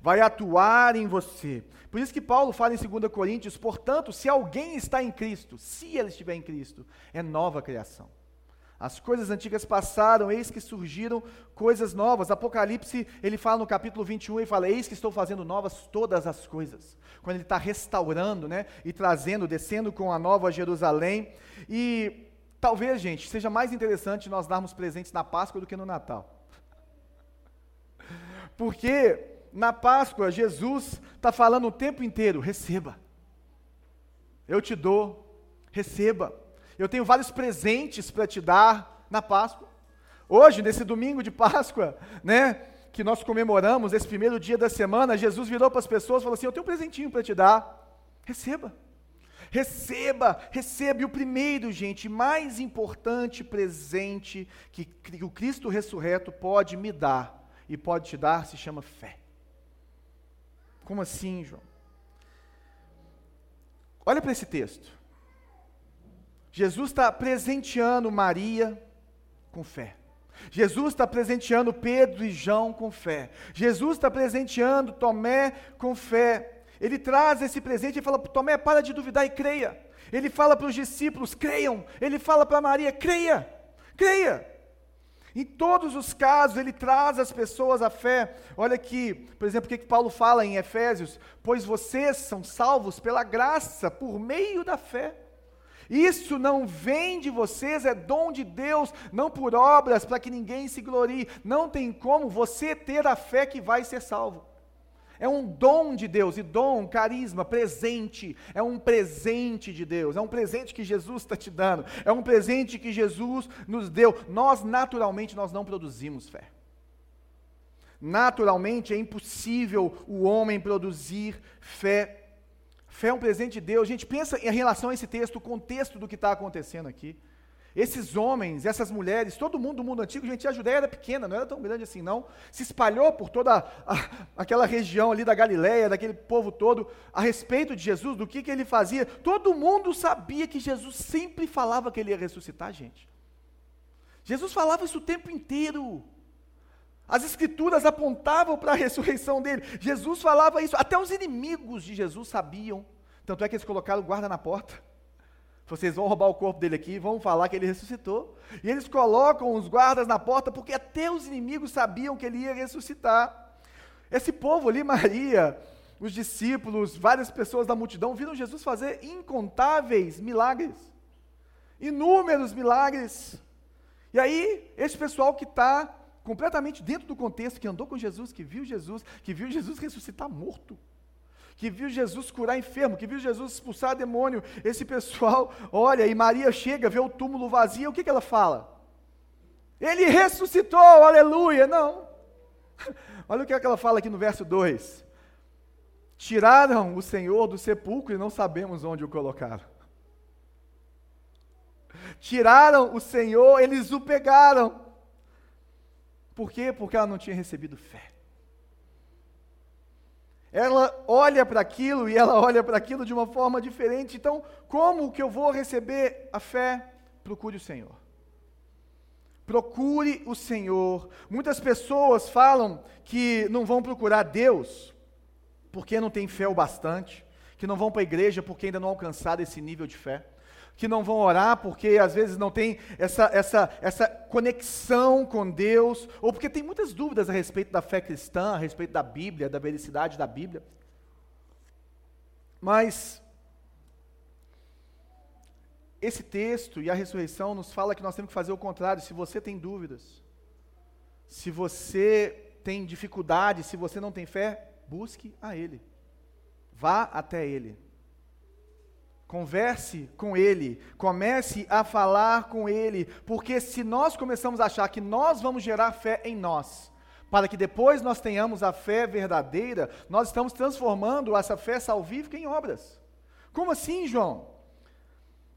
vai 0.00 0.20
atuar 0.20 0.96
em 0.96 1.06
você. 1.06 1.62
Por 1.90 2.00
isso 2.00 2.14
que 2.14 2.20
Paulo 2.20 2.50
fala 2.50 2.72
em 2.72 2.78
2 2.78 3.12
Coríntios, 3.12 3.58
portanto, 3.58 4.10
se 4.10 4.26
alguém 4.26 4.76
está 4.76 5.02
em 5.02 5.12
Cristo, 5.12 5.58
se 5.58 5.98
ele 5.98 6.08
estiver 6.08 6.34
em 6.34 6.40
Cristo, 6.40 6.86
é 7.12 7.22
nova 7.22 7.60
criação. 7.60 8.08
As 8.80 8.98
coisas 8.98 9.28
antigas 9.28 9.66
passaram, 9.66 10.32
eis 10.32 10.50
que 10.50 10.58
surgiram 10.58 11.22
coisas 11.54 11.92
novas. 11.92 12.30
Apocalipse, 12.30 13.06
ele 13.22 13.36
fala 13.36 13.58
no 13.58 13.66
capítulo 13.66 14.02
21, 14.02 14.40
ele 14.40 14.46
fala, 14.46 14.66
eis 14.66 14.88
que 14.88 14.94
estou 14.94 15.12
fazendo 15.12 15.44
novas 15.44 15.86
todas 15.92 16.26
as 16.26 16.46
coisas. 16.46 16.96
Quando 17.22 17.36
ele 17.36 17.42
está 17.42 17.58
restaurando, 17.58 18.48
né, 18.48 18.64
e 18.82 18.94
trazendo, 18.94 19.46
descendo 19.46 19.92
com 19.92 20.10
a 20.10 20.18
nova 20.18 20.50
Jerusalém. 20.50 21.34
E 21.68 22.30
talvez, 22.64 22.98
gente, 22.98 23.28
seja 23.28 23.50
mais 23.50 23.74
interessante 23.74 24.30
nós 24.30 24.46
darmos 24.46 24.72
presentes 24.72 25.12
na 25.12 25.22
Páscoa 25.22 25.60
do 25.60 25.66
que 25.66 25.76
no 25.76 25.84
Natal. 25.84 26.46
Porque 28.56 29.22
na 29.52 29.70
Páscoa, 29.70 30.30
Jesus 30.30 30.98
está 31.14 31.30
falando 31.30 31.68
o 31.68 31.70
tempo 31.70 32.02
inteiro: 32.02 32.40
receba. 32.40 32.98
Eu 34.48 34.62
te 34.62 34.74
dou, 34.74 35.44
receba. 35.72 36.34
Eu 36.78 36.88
tenho 36.88 37.04
vários 37.04 37.30
presentes 37.30 38.10
para 38.10 38.26
te 38.26 38.40
dar 38.40 39.06
na 39.10 39.20
Páscoa. 39.20 39.68
Hoje, 40.26 40.62
nesse 40.62 40.84
domingo 40.84 41.22
de 41.22 41.30
Páscoa, 41.30 41.98
né, 42.24 42.54
que 42.94 43.04
nós 43.04 43.22
comemoramos, 43.22 43.92
esse 43.92 44.08
primeiro 44.08 44.40
dia 44.40 44.56
da 44.56 44.70
semana, 44.70 45.18
Jesus 45.18 45.50
virou 45.50 45.70
para 45.70 45.80
as 45.80 45.86
pessoas 45.86 46.22
e 46.22 46.24
falou 46.24 46.34
assim: 46.34 46.46
Eu 46.46 46.52
tenho 46.52 46.64
um 46.64 46.66
presentinho 46.72 47.10
para 47.10 47.22
te 47.22 47.34
dar. 47.34 47.60
Receba. 48.24 48.72
Receba, 49.54 50.40
receba. 50.50 51.00
E 51.00 51.04
o 51.04 51.08
primeiro, 51.08 51.70
gente, 51.70 52.08
mais 52.08 52.58
importante 52.58 53.44
presente 53.44 54.48
que, 54.72 54.84
que 54.84 55.22
o 55.22 55.30
Cristo 55.30 55.68
ressurreto 55.68 56.32
pode 56.32 56.76
me 56.76 56.90
dar 56.90 57.48
e 57.68 57.76
pode 57.76 58.10
te 58.10 58.16
dar 58.16 58.46
se 58.46 58.56
chama 58.56 58.82
fé. 58.82 59.16
Como 60.84 61.00
assim, 61.00 61.44
João? 61.44 61.62
Olha 64.04 64.20
para 64.20 64.32
esse 64.32 64.44
texto. 64.44 64.92
Jesus 66.50 66.90
está 66.90 67.12
presenteando 67.12 68.10
Maria 68.10 68.76
com 69.52 69.62
fé. 69.62 69.94
Jesus 70.50 70.94
está 70.94 71.06
presenteando 71.06 71.72
Pedro 71.72 72.24
e 72.24 72.32
João 72.32 72.72
com 72.72 72.90
fé. 72.90 73.30
Jesus 73.54 73.98
está 73.98 74.10
presenteando 74.10 74.92
Tomé 74.92 75.52
com 75.78 75.94
fé. 75.94 76.53
Ele 76.80 76.98
traz 76.98 77.42
esse 77.42 77.60
presente 77.60 77.98
e 77.98 78.02
fala: 78.02 78.18
Tomé, 78.18 78.56
para 78.56 78.80
de 78.80 78.92
duvidar 78.92 79.24
e 79.24 79.30
creia. 79.30 79.78
Ele 80.12 80.30
fala 80.30 80.56
para 80.56 80.66
os 80.66 80.74
discípulos: 80.74 81.34
creiam. 81.34 81.84
Ele 82.00 82.18
fala 82.18 82.44
para 82.44 82.60
Maria: 82.60 82.92
creia, 82.92 83.48
creia. 83.96 84.54
Em 85.34 85.44
todos 85.44 85.96
os 85.96 86.14
casos, 86.14 86.56
ele 86.56 86.72
traz 86.72 87.18
as 87.18 87.32
pessoas 87.32 87.82
à 87.82 87.90
fé. 87.90 88.36
Olha 88.56 88.76
aqui, 88.76 89.14
por 89.36 89.48
exemplo, 89.48 89.66
o 89.66 89.68
que, 89.68 89.78
que 89.78 89.86
Paulo 89.86 90.08
fala 90.08 90.46
em 90.46 90.56
Efésios? 90.56 91.18
Pois 91.42 91.64
vocês 91.64 92.18
são 92.18 92.44
salvos 92.44 93.00
pela 93.00 93.24
graça, 93.24 93.90
por 93.90 94.20
meio 94.20 94.62
da 94.62 94.76
fé. 94.76 95.16
Isso 95.90 96.38
não 96.38 96.66
vem 96.66 97.20
de 97.20 97.30
vocês, 97.30 97.84
é 97.84 97.94
dom 97.94 98.30
de 98.30 98.44
Deus, 98.44 98.94
não 99.12 99.28
por 99.28 99.56
obras, 99.56 100.04
para 100.04 100.20
que 100.20 100.30
ninguém 100.30 100.68
se 100.68 100.80
glorie. 100.80 101.28
Não 101.42 101.68
tem 101.68 101.92
como 101.92 102.28
você 102.28 102.76
ter 102.76 103.04
a 103.04 103.16
fé 103.16 103.44
que 103.44 103.60
vai 103.60 103.82
ser 103.84 104.00
salvo. 104.00 104.53
É 105.24 105.28
um 105.28 105.46
dom 105.46 105.96
de 105.96 106.06
Deus, 106.06 106.36
e 106.36 106.42
dom, 106.42 106.86
carisma, 106.86 107.46
presente, 107.46 108.36
é 108.52 108.62
um 108.62 108.78
presente 108.78 109.72
de 109.72 109.82
Deus, 109.82 110.16
é 110.16 110.20
um 110.20 110.28
presente 110.28 110.74
que 110.74 110.84
Jesus 110.84 111.22
está 111.22 111.34
te 111.34 111.50
dando, 111.50 111.86
é 112.04 112.12
um 112.12 112.22
presente 112.22 112.78
que 112.78 112.92
Jesus 112.92 113.48
nos 113.66 113.88
deu. 113.88 114.14
Nós, 114.28 114.62
naturalmente, 114.62 115.34
nós 115.34 115.50
não 115.50 115.64
produzimos 115.64 116.28
fé. 116.28 116.50
Naturalmente, 117.98 118.92
é 118.92 118.98
impossível 118.98 119.96
o 120.06 120.24
homem 120.24 120.60
produzir 120.60 121.40
fé. 121.58 122.26
Fé 122.86 123.08
é 123.08 123.14
um 123.14 123.18
presente 123.18 123.54
de 123.54 123.62
Deus. 123.62 123.88
Gente 123.88 124.04
pensa 124.04 124.38
em 124.46 124.52
relação 124.52 124.90
a 124.90 124.94
esse 124.94 125.06
texto, 125.06 125.36
o 125.36 125.40
contexto 125.40 125.98
do 125.98 126.06
que 126.06 126.16
está 126.16 126.32
acontecendo 126.32 126.86
aqui. 126.86 127.16
Esses 127.74 128.16
homens, 128.16 128.64
essas 128.64 128.88
mulheres, 128.88 129.36
todo 129.36 129.58
mundo 129.58 129.78
do 129.78 129.84
mundo 129.84 130.00
antigo, 130.00 130.24
gente, 130.26 130.46
a 130.46 130.52
Judéia 130.52 130.76
era 130.76 130.88
pequena, 130.88 131.26
não 131.26 131.36
era 131.36 131.44
tão 131.44 131.60
grande 131.60 131.82
assim, 131.82 132.02
não. 132.02 132.26
Se 132.52 132.62
espalhou 132.62 133.12
por 133.12 133.28
toda 133.28 133.66
a, 133.84 134.26
aquela 134.36 134.64
região 134.64 135.10
ali 135.10 135.24
da 135.24 135.34
Galiléia, 135.34 135.88
daquele 135.88 136.14
povo 136.14 136.52
todo, 136.52 136.88
a 137.12 137.20
respeito 137.20 137.74
de 137.74 137.82
Jesus, 137.82 138.16
do 138.16 138.28
que, 138.28 138.44
que 138.44 138.50
ele 138.50 138.64
fazia. 138.64 139.04
Todo 139.04 139.54
mundo 139.54 139.92
sabia 139.92 140.46
que 140.46 140.60
Jesus 140.60 140.94
sempre 140.94 141.48
falava 141.48 141.90
que 141.90 141.98
ele 141.98 142.10
ia 142.10 142.16
ressuscitar, 142.16 142.72
gente. 142.72 143.08
Jesus 144.22 144.52
falava 144.52 144.84
isso 144.84 144.98
o 144.98 145.00
tempo 145.00 145.28
inteiro. 145.28 146.04
As 147.08 147.24
escrituras 147.24 147.84
apontavam 147.84 148.56
para 148.56 148.70
a 148.70 148.76
ressurreição 148.76 149.42
dele. 149.42 149.62
Jesus 149.80 150.22
falava 150.22 150.62
isso. 150.62 150.76
Até 150.76 150.96
os 150.96 151.10
inimigos 151.10 151.82
de 151.82 151.92
Jesus 151.92 152.28
sabiam. 152.28 152.86
Tanto 153.26 153.42
é 153.42 153.48
que 153.48 153.56
eles 153.56 153.64
colocaram 153.64 154.00
guarda 154.00 154.28
na 154.28 154.38
porta. 154.38 154.80
Vocês 155.66 155.94
vão 155.94 156.06
roubar 156.06 156.28
o 156.28 156.34
corpo 156.34 156.60
dele 156.60 156.74
aqui, 156.74 156.98
vão 156.98 157.18
falar 157.18 157.48
que 157.48 157.56
ele 157.56 157.66
ressuscitou. 157.66 158.36
E 158.62 158.70
eles 158.70 158.86
colocam 158.86 159.54
os 159.54 159.66
guardas 159.66 160.06
na 160.06 160.18
porta, 160.18 160.52
porque 160.52 160.74
até 160.74 161.10
os 161.10 161.26
inimigos 161.26 161.70
sabiam 161.70 162.16
que 162.16 162.26
ele 162.26 162.38
ia 162.38 162.52
ressuscitar. 162.52 163.56
Esse 164.10 164.30
povo 164.30 164.68
ali, 164.68 164.84
Maria, 164.84 165.58
os 165.98 166.12
discípulos, 166.12 166.96
várias 166.96 167.30
pessoas 167.30 167.66
da 167.66 167.74
multidão, 167.74 168.14
viram 168.14 168.34
Jesus 168.34 168.62
fazer 168.62 169.02
incontáveis 169.02 170.20
milagres. 170.20 170.76
Inúmeros 171.80 172.52
milagres. 172.52 173.40
E 174.12 174.20
aí, 174.20 174.70
esse 174.76 174.98
pessoal 174.98 175.34
que 175.34 175.44
está 175.44 175.92
completamente 176.22 176.82
dentro 176.82 177.08
do 177.08 177.16
contexto, 177.16 177.60
que 177.60 177.68
andou 177.68 177.86
com 177.86 177.96
Jesus, 177.96 178.32
que 178.32 178.44
viu 178.44 178.64
Jesus, 178.64 179.02
que 179.22 179.32
viu 179.32 179.50
Jesus 179.50 179.78
ressuscitar 179.78 180.28
morto 180.28 180.78
que 181.56 181.70
viu 181.70 181.88
Jesus 181.88 182.30
curar 182.30 182.58
enfermo, 182.58 182.96
que 182.96 183.06
viu 183.06 183.18
Jesus 183.18 183.52
expulsar 183.52 183.94
demônio. 183.94 184.42
Esse 184.64 184.84
pessoal 184.84 185.52
olha 185.70 186.06
e 186.06 186.14
Maria 186.14 186.50
chega, 186.50 186.90
vê 186.90 186.98
o 186.98 187.08
túmulo 187.08 187.48
vazio, 187.48 187.90
o 187.90 187.92
que, 187.92 188.02
que 188.02 188.10
ela 188.10 188.20
fala? 188.20 188.72
Ele 189.80 190.06
ressuscitou, 190.06 190.78
aleluia. 190.78 191.66
Não. 191.66 192.08
Olha 193.28 193.42
o 193.42 193.46
que, 193.46 193.52
é 193.52 193.60
que 193.60 193.66
ela 193.66 193.76
fala 193.76 193.98
aqui 193.98 194.08
no 194.08 194.16
verso 194.16 194.44
2. 194.44 195.04
Tiraram 196.16 196.96
o 196.96 197.02
Senhor 197.02 197.46
do 197.46 197.58
sepulcro 197.58 198.14
e 198.14 198.18
não 198.18 198.30
sabemos 198.30 198.84
onde 198.84 199.04
o 199.04 199.08
colocaram. 199.08 199.64
Tiraram 202.20 202.94
o 202.94 203.00
Senhor, 203.00 203.60
eles 203.60 203.92
o 203.92 204.00
pegaram. 204.00 204.80
Por 206.34 206.50
quê? 206.50 206.72
Porque 206.72 206.96
ela 206.96 207.06
não 207.06 207.18
tinha 207.18 207.36
recebido 207.36 207.76
fé 207.76 208.13
ela 210.54 211.04
olha 211.08 211.44
para 211.44 211.60
aquilo 211.60 212.08
e 212.08 212.16
ela 212.16 212.40
olha 212.40 212.62
para 212.62 212.76
aquilo 212.76 213.04
de 213.04 213.12
uma 213.12 213.26
forma 213.26 213.60
diferente. 213.60 214.16
Então, 214.16 214.40
como 214.68 215.10
que 215.10 215.20
eu 215.20 215.28
vou 215.28 215.50
receber 215.50 216.28
a 216.32 216.38
fé? 216.38 216.94
Procure 217.24 217.56
o 217.56 217.60
Senhor. 217.60 217.90
Procure 219.44 220.22
o 220.24 220.34
Senhor. 220.36 221.08
Muitas 221.28 221.58
pessoas 221.58 222.28
falam 222.28 222.84
que 223.02 223.48
não 223.50 223.66
vão 223.66 223.82
procurar 223.82 224.22
Deus 224.22 224.94
porque 225.72 226.00
não 226.00 226.08
tem 226.08 226.28
fé 226.28 226.46
o 226.46 226.54
bastante, 226.54 227.26
que 227.58 227.66
não 227.66 227.74
vão 227.74 227.90
para 227.90 228.02
a 228.02 228.04
igreja 228.04 228.40
porque 228.40 228.66
ainda 228.66 228.78
não 228.78 228.90
alcançaram 228.90 229.42
esse 229.42 229.60
nível 229.60 229.88
de 229.88 229.96
fé 229.96 230.24
que 230.76 230.88
não 230.88 231.04
vão 231.04 231.16
orar 231.16 231.56
porque 231.58 231.98
às 231.98 232.14
vezes 232.14 232.36
não 232.36 232.50
tem 232.50 232.78
essa, 232.98 233.30
essa, 233.32 233.78
essa 233.80 234.08
conexão 234.08 235.24
com 235.24 235.48
Deus, 235.48 236.08
ou 236.20 236.32
porque 236.32 236.50
tem 236.50 236.62
muitas 236.62 236.92
dúvidas 236.92 237.30
a 237.30 237.32
respeito 237.32 237.72
da 237.72 237.80
fé 237.80 238.00
cristã, 238.00 238.54
a 238.54 238.58
respeito 238.58 238.92
da 238.92 239.02
Bíblia, 239.02 239.48
da 239.48 239.58
vericidade 239.58 240.18
da 240.18 240.26
Bíblia. 240.26 240.62
Mas 242.60 243.22
esse 246.00 246.22
texto 246.22 246.82
e 246.82 246.90
a 246.90 246.94
ressurreição 246.94 247.54
nos 247.54 247.72
fala 247.72 247.94
que 247.94 248.02
nós 248.02 248.14
temos 248.14 248.28
que 248.28 248.34
fazer 248.34 248.52
o 248.52 248.58
contrário. 248.58 249.02
Se 249.02 249.14
você 249.14 249.40
tem 249.40 249.58
dúvidas, 249.58 250.22
se 251.26 251.50
você 251.50 252.52
tem 252.62 252.84
dificuldade, 252.84 253.62
se 253.62 253.76
você 253.76 254.00
não 254.00 254.12
tem 254.12 254.26
fé, 254.26 254.70
busque 254.88 255.34
a 255.40 255.56
Ele. 255.56 255.80
Vá 256.72 257.02
até 257.04 257.46
Ele. 257.46 257.78
Converse 259.26 260.08
com 260.16 260.36
Ele, 260.36 260.80
comece 260.96 261.66
a 261.70 261.82
falar 261.82 262.44
com 262.44 262.68
Ele, 262.68 263.06
porque 263.26 263.60
se 263.60 263.82
nós 263.82 264.16
começamos 264.16 264.60
a 264.60 264.66
achar 264.66 264.88
que 264.88 265.00
nós 265.00 265.40
vamos 265.40 265.62
gerar 265.62 265.92
fé 265.92 266.20
em 266.24 266.36
nós, 266.36 266.92
para 267.30 267.48
que 267.48 267.56
depois 267.56 268.00
nós 268.00 268.20
tenhamos 268.20 268.62
a 268.62 268.72
fé 268.72 269.06
verdadeira, 269.06 269.90
nós 270.08 270.28
estamos 270.28 270.52
transformando 270.52 271.36
essa 271.36 271.56
fé 271.56 271.80
salvífica 271.80 272.36
em 272.36 272.46
obras. 272.46 273.00
Como 273.52 273.70
assim, 273.70 274.06
João? 274.06 274.54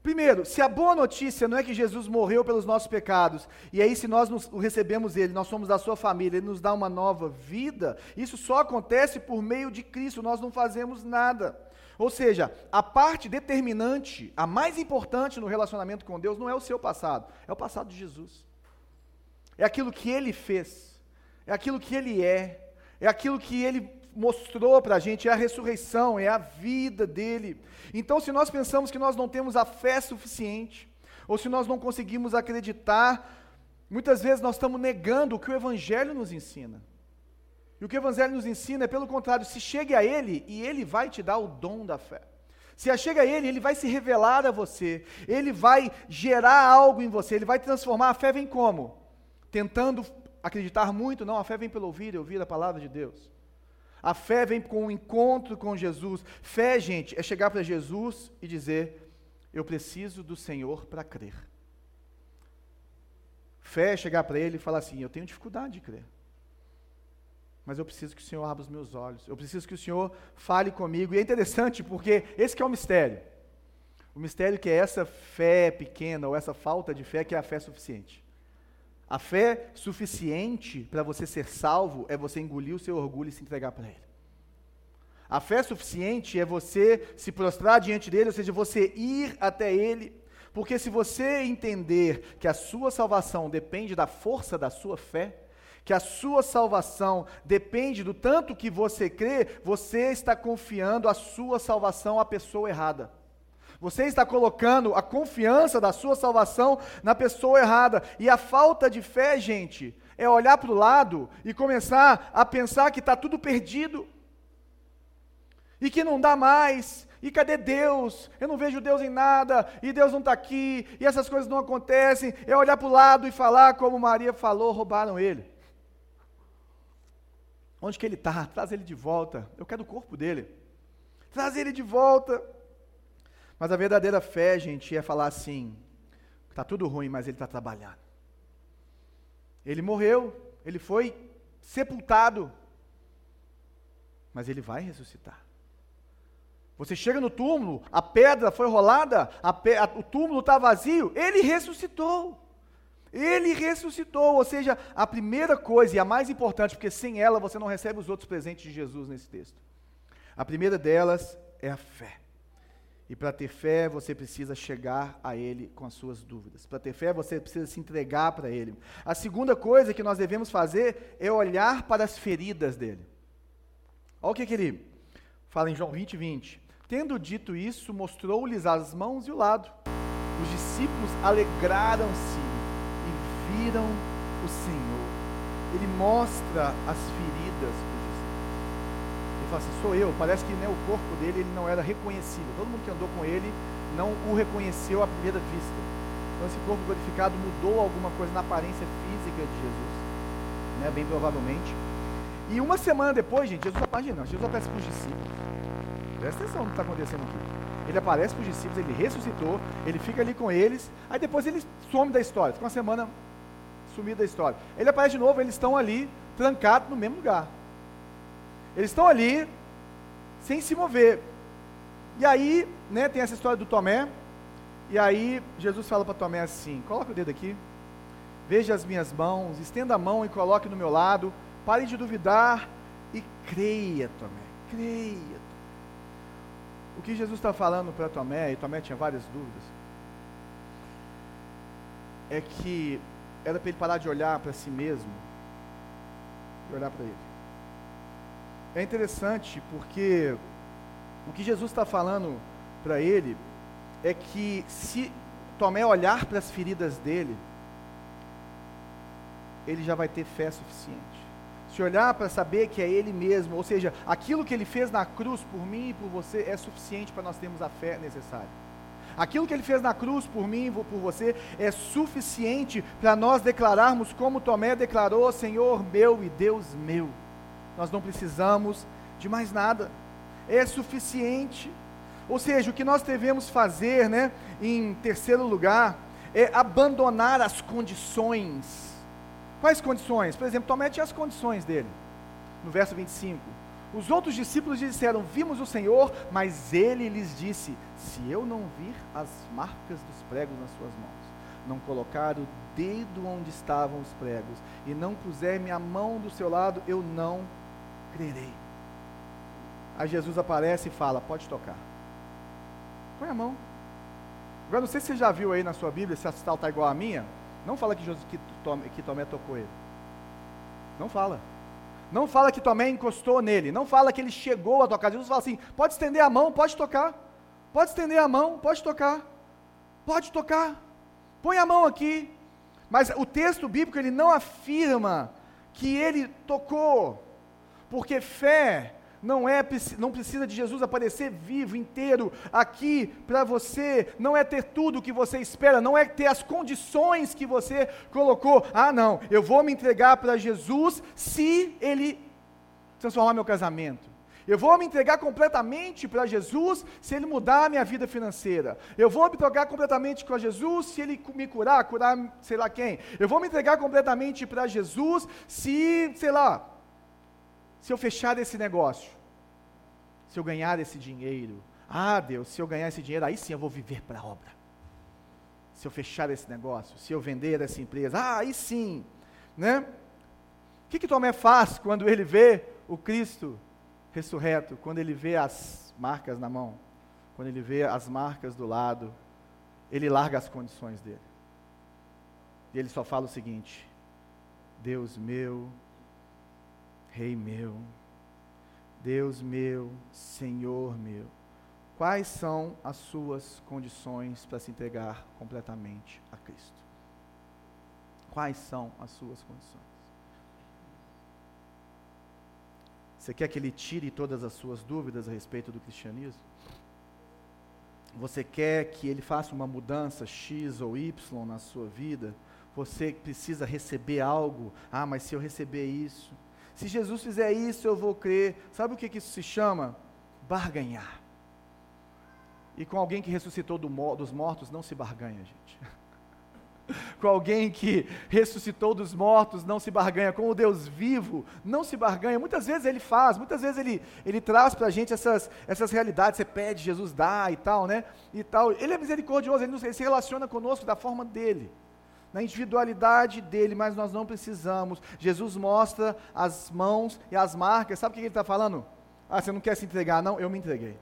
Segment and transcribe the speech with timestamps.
[0.02, 3.94] Primeiro, se a boa notícia não é que Jesus morreu pelos nossos pecados, e aí
[3.94, 7.28] se nós nos, recebemos Ele, nós somos da sua família, Ele nos dá uma nova
[7.28, 11.60] vida, isso só acontece por meio de Cristo, nós não fazemos nada.
[11.98, 16.60] Ou seja, a parte determinante, a mais importante no relacionamento com Deus não é o
[16.60, 18.46] seu passado, é o passado de Jesus.
[19.58, 21.00] É aquilo que ele fez,
[21.44, 25.36] é aquilo que ele é, é aquilo que ele mostrou para a gente é a
[25.36, 27.60] ressurreição, é a vida dele.
[27.94, 30.88] Então, se nós pensamos que nós não temos a fé suficiente,
[31.26, 33.38] ou se nós não conseguimos acreditar,
[33.88, 36.82] muitas vezes nós estamos negando o que o Evangelho nos ensina.
[37.80, 40.62] E o que o Evangelho nos ensina é, pelo contrário, se chegue a Ele e
[40.62, 42.22] Ele vai te dar o dom da fé.
[42.76, 47.08] Se chega a Ele, Ele vai se revelar a você, Ele vai gerar algo em
[47.08, 48.10] você, Ele vai transformar.
[48.10, 48.96] A fé vem como?
[49.50, 50.04] Tentando
[50.42, 51.24] acreditar muito?
[51.24, 53.30] Não, a fé vem pelo ouvir e ouvir a palavra de Deus.
[54.02, 56.24] A fé vem com o encontro com Jesus.
[56.40, 59.12] Fé, gente, é chegar para Jesus e dizer:
[59.52, 61.34] Eu preciso do Senhor para crer.
[63.60, 66.04] Fé é chegar para Ele e falar assim: Eu tenho dificuldade de crer.
[67.68, 69.28] Mas eu preciso que o Senhor abra os meus olhos.
[69.28, 71.14] Eu preciso que o Senhor fale comigo.
[71.14, 73.20] E é interessante porque esse é o mistério.
[74.14, 77.42] O mistério que é essa fé pequena ou essa falta de fé que é a
[77.42, 78.24] fé suficiente.
[79.06, 83.42] A fé suficiente para você ser salvo é você engolir o seu orgulho e se
[83.42, 84.08] entregar para Ele.
[85.28, 90.18] A fé suficiente é você se prostrar diante dele, ou seja, você ir até Ele.
[90.54, 95.47] Porque se você entender que a sua salvação depende da força da sua fé,
[95.88, 101.58] que a sua salvação depende do tanto que você crê, você está confiando a sua
[101.58, 103.10] salvação à pessoa errada.
[103.80, 108.02] Você está colocando a confiança da sua salvação na pessoa errada.
[108.18, 112.90] E a falta de fé, gente, é olhar para o lado e começar a pensar
[112.90, 114.06] que está tudo perdido.
[115.80, 117.08] E que não dá mais.
[117.22, 118.30] E cadê Deus?
[118.38, 119.66] Eu não vejo Deus em nada.
[119.82, 120.86] E Deus não está aqui.
[121.00, 122.34] E essas coisas não acontecem.
[122.46, 125.56] É olhar para o lado e falar como Maria falou: roubaram ele.
[127.80, 128.46] Onde que ele está?
[128.54, 129.48] Traz ele de volta.
[129.56, 130.48] Eu quero o corpo dele.
[131.32, 132.42] Traz ele de volta.
[133.58, 135.76] Mas a verdadeira fé, gente, é falar assim:
[136.48, 137.98] está tudo ruim, mas ele está trabalhando.
[139.64, 141.14] Ele morreu, ele foi
[141.60, 142.50] sepultado,
[144.32, 145.44] mas ele vai ressuscitar.
[146.78, 149.26] Você chega no túmulo, a pedra foi rolada,
[149.62, 152.47] pe o túmulo está vazio, ele ressuscitou.
[153.12, 157.58] Ele ressuscitou, ou seja, a primeira coisa e a mais importante, porque sem ela você
[157.58, 159.56] não recebe os outros presentes de Jesus nesse texto.
[160.36, 162.18] A primeira delas é a fé.
[163.10, 166.66] E para ter fé, você precisa chegar a Ele com as suas dúvidas.
[166.66, 168.74] Para ter fé, você precisa se entregar para Ele.
[169.02, 173.06] A segunda coisa que nós devemos fazer é olhar para as feridas dele.
[174.20, 174.86] Olha o que, que ele
[175.48, 176.60] fala em João 20, 20.
[176.88, 179.70] Tendo dito isso, mostrou-lhes as mãos e o lado.
[180.42, 182.37] Os discípulos alegraram-se
[183.68, 185.08] viram o Senhor.
[185.74, 187.74] Ele mostra as feridas
[189.38, 190.14] ele fala assim, sou eu.
[190.18, 192.48] Parece que né, o corpo dele ele não era reconhecível.
[192.56, 193.52] Todo mundo que andou com ele
[193.96, 195.80] não o reconheceu à primeira vista.
[196.36, 199.92] Então esse corpo glorificado mudou alguma coisa na aparência física de Jesus,
[200.80, 201.74] né, bem provavelmente.
[202.50, 205.28] E uma semana depois, gente, Jesus aparece, não, Jesus aparece para os discípulos.
[206.20, 207.88] Presta atenção no que está acontecendo aqui.
[207.88, 211.62] Ele aparece para os discípulos, ele ressuscitou, ele fica ali com eles, aí depois ele
[211.90, 213.08] some da história, fica uma semana
[213.98, 214.56] sumido da história.
[214.78, 217.48] Ele aparece de novo, eles estão ali, trancados no mesmo lugar.
[218.76, 219.48] Eles estão ali,
[220.42, 221.20] sem se mover.
[222.18, 224.08] E aí, né, tem essa história do Tomé.
[224.90, 227.56] E aí, Jesus fala para Tomé assim: coloca o dedo aqui,
[228.48, 231.32] veja as minhas mãos, estenda a mão e coloque no meu lado.
[231.66, 232.68] Pare de duvidar
[233.12, 234.30] e creia, Tomé.
[234.70, 235.38] Creia.
[236.96, 239.62] O que Jesus está falando para Tomé, e Tomé tinha várias dúvidas,
[242.30, 243.00] é que
[243.48, 245.10] era para ele parar de olhar para si mesmo
[246.70, 247.14] e olhar para ele.
[248.74, 250.36] É interessante porque
[251.26, 252.38] o que Jesus está falando
[252.82, 253.36] para ele
[254.04, 255.10] é que se
[255.58, 257.36] Tomé olhar para as feridas dele,
[259.66, 260.98] ele já vai ter fé suficiente.
[261.74, 265.04] Se olhar para saber que é ele mesmo, ou seja, aquilo que ele fez na
[265.04, 268.67] cruz por mim e por você é suficiente para nós termos a fé necessária.
[269.18, 273.42] Aquilo que ele fez na cruz por mim e por você é suficiente para nós
[273.42, 277.08] declararmos como Tomé declarou: Senhor meu e Deus meu
[277.78, 278.84] nós não precisamos
[279.20, 279.88] de mais nada,
[280.48, 281.70] é suficiente.
[282.28, 285.96] Ou seja, o que nós devemos fazer, né, em terceiro lugar,
[286.34, 288.92] é abandonar as condições.
[289.60, 290.34] Quais condições?
[290.34, 291.88] Por exemplo, Tomé tinha as condições dele,
[292.64, 293.38] no verso 25.
[293.94, 298.94] Os outros discípulos disseram: Vimos o Senhor, mas ele lhes disse: Se eu não vir
[299.14, 301.28] as marcas dos pregos nas suas mãos,
[301.66, 302.46] não colocar o
[302.76, 307.40] dedo onde estavam os pregos, e não puser minha mão do seu lado, eu não
[308.14, 308.52] crerei.
[309.98, 311.76] Aí Jesus aparece e fala: Pode tocar.
[313.18, 313.56] Põe a mão.
[314.68, 316.68] Agora, não sei se você já viu aí na sua Bíblia, se a tal está
[316.68, 317.24] igual à minha.
[317.66, 319.68] Não fala que, Jesus, que, Tomé, que Tomé tocou ele.
[321.00, 321.40] Não fala.
[322.10, 323.70] Não fala que Tomé encostou nele.
[323.70, 325.10] Não fala que ele chegou a tocar.
[325.10, 327.14] Jesus fala assim: pode estender a mão, pode tocar.
[327.72, 329.20] Pode estender a mão, pode tocar.
[330.06, 330.82] Pode tocar.
[331.42, 332.30] Põe a mão aqui.
[332.90, 335.32] Mas o texto bíblico ele não afirma
[335.72, 337.22] que ele tocou.
[337.90, 339.66] Porque fé não é
[339.98, 345.02] não precisa de Jesus aparecer vivo, inteiro aqui para você, não é ter tudo o
[345.02, 348.64] que você espera, não é ter as condições que você colocou.
[348.72, 352.18] Ah, não, eu vou me entregar para Jesus se ele
[352.98, 354.08] transformar meu casamento.
[354.48, 358.78] Eu vou me entregar completamente para Jesus se Ele mudar a minha vida financeira.
[358.96, 362.98] Eu vou me entregar completamente para Jesus se Ele me curar, curar sei lá quem.
[363.20, 366.66] Eu vou me entregar completamente para Jesus se, sei lá,
[367.80, 369.10] se eu fechar esse negócio,
[370.28, 373.58] se eu ganhar esse dinheiro, ah Deus, se eu ganhar esse dinheiro, aí sim eu
[373.58, 374.48] vou viver para a obra.
[375.74, 379.04] Se eu fechar esse negócio, se eu vender essa empresa, ah, aí sim,
[379.56, 379.80] né?
[380.86, 383.58] O que, que Tomé faz quando ele vê o Cristo
[384.12, 386.78] ressurreto, quando ele vê as marcas na mão,
[387.36, 389.14] quando ele vê as marcas do lado,
[389.92, 391.20] ele larga as condições dele.
[392.74, 393.88] E ele só fala o seguinte:
[394.82, 395.70] Deus meu,
[397.10, 397.76] Rei meu,
[399.02, 401.26] Deus meu, Senhor meu,
[401.96, 406.76] quais são as suas condições para se entregar completamente a Cristo?
[408.30, 409.88] Quais são as suas condições?
[413.18, 416.40] Você quer que ele tire todas as suas dúvidas a respeito do cristianismo?
[418.16, 422.34] Você quer que ele faça uma mudança X ou Y na sua vida?
[422.74, 424.72] Você precisa receber algo.
[424.90, 426.32] Ah, mas se eu receber isso,
[426.78, 428.54] se Jesus fizer isso, eu vou crer.
[428.70, 429.96] Sabe o que, que isso se chama?
[430.48, 431.20] Barganhar.
[432.76, 435.80] E com alguém que ressuscitou do, dos mortos, não se barganha, gente.
[437.20, 440.32] com alguém que ressuscitou dos mortos, não se barganha.
[440.32, 442.38] Com o Deus vivo, não se barganha.
[442.38, 446.36] Muitas vezes ele faz, muitas vezes ele, ele traz para a gente essas, essas realidades.
[446.36, 448.04] Você pede, Jesus dá e tal, né?
[448.32, 448.70] E tal.
[448.70, 451.72] Ele é misericordioso, ele, ele se relaciona conosco da forma dele
[452.32, 455.00] na individualidade dele, mas nós não precisamos.
[455.18, 457.98] Jesus mostra as mãos e as marcas.
[457.98, 458.84] Sabe o que ele está falando?
[459.28, 460.22] Ah, você não quer se entregar?
[460.22, 460.98] Não, eu me entreguei.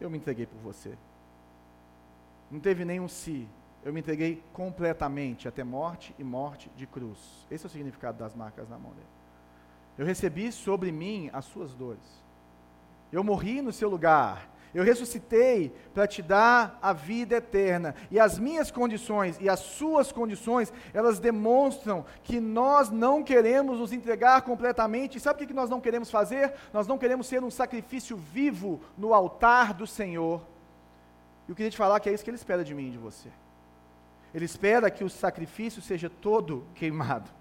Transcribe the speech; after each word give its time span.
Eu 0.00 0.10
me 0.10 0.18
entreguei 0.18 0.46
por 0.46 0.58
você. 0.58 0.96
Não 2.50 2.60
teve 2.60 2.84
nenhum 2.84 3.08
si. 3.08 3.48
Eu 3.84 3.92
me 3.92 4.00
entreguei 4.00 4.42
completamente 4.52 5.46
até 5.46 5.62
morte 5.62 6.14
e 6.18 6.24
morte 6.24 6.70
de 6.76 6.86
cruz. 6.86 7.18
Esse 7.50 7.64
é 7.64 7.68
o 7.68 7.70
significado 7.70 8.18
das 8.18 8.34
marcas 8.34 8.68
na 8.68 8.78
mão 8.78 8.92
dele. 8.92 9.06
Eu 9.96 10.06
recebi 10.06 10.52
sobre 10.52 10.92
mim 10.92 11.30
as 11.32 11.44
suas 11.44 11.74
dores. 11.74 12.22
Eu 13.10 13.24
morri 13.24 13.62
no 13.62 13.72
seu 13.72 13.88
lugar. 13.88 14.48
Eu 14.74 14.84
ressuscitei 14.84 15.72
para 15.94 16.06
te 16.06 16.20
dar 16.20 16.78
a 16.82 16.92
vida 16.92 17.36
eterna. 17.36 17.94
E 18.10 18.20
as 18.20 18.38
minhas 18.38 18.70
condições 18.70 19.38
e 19.40 19.48
as 19.48 19.60
suas 19.60 20.12
condições, 20.12 20.72
elas 20.92 21.18
demonstram 21.18 22.04
que 22.22 22.38
nós 22.38 22.90
não 22.90 23.22
queremos 23.22 23.78
nos 23.78 23.92
entregar 23.92 24.42
completamente. 24.42 25.16
E 25.16 25.20
sabe 25.20 25.42
o 25.42 25.46
que 25.46 25.54
nós 25.54 25.70
não 25.70 25.80
queremos 25.80 26.10
fazer? 26.10 26.52
Nós 26.72 26.86
não 26.86 26.98
queremos 26.98 27.26
ser 27.26 27.42
um 27.42 27.50
sacrifício 27.50 28.16
vivo 28.16 28.80
no 28.96 29.14
altar 29.14 29.72
do 29.72 29.86
Senhor. 29.86 30.42
E 31.46 31.50
eu 31.50 31.56
queria 31.56 31.70
te 31.70 31.76
falar 31.76 31.98
que 32.00 32.08
é 32.10 32.12
isso 32.12 32.22
que 32.22 32.30
Ele 32.30 32.36
espera 32.36 32.62
de 32.62 32.74
mim 32.74 32.88
e 32.88 32.90
de 32.90 32.98
você. 32.98 33.28
Ele 34.34 34.44
espera 34.44 34.90
que 34.90 35.02
o 35.02 35.08
sacrifício 35.08 35.80
seja 35.80 36.10
todo 36.10 36.66
queimado. 36.74 37.37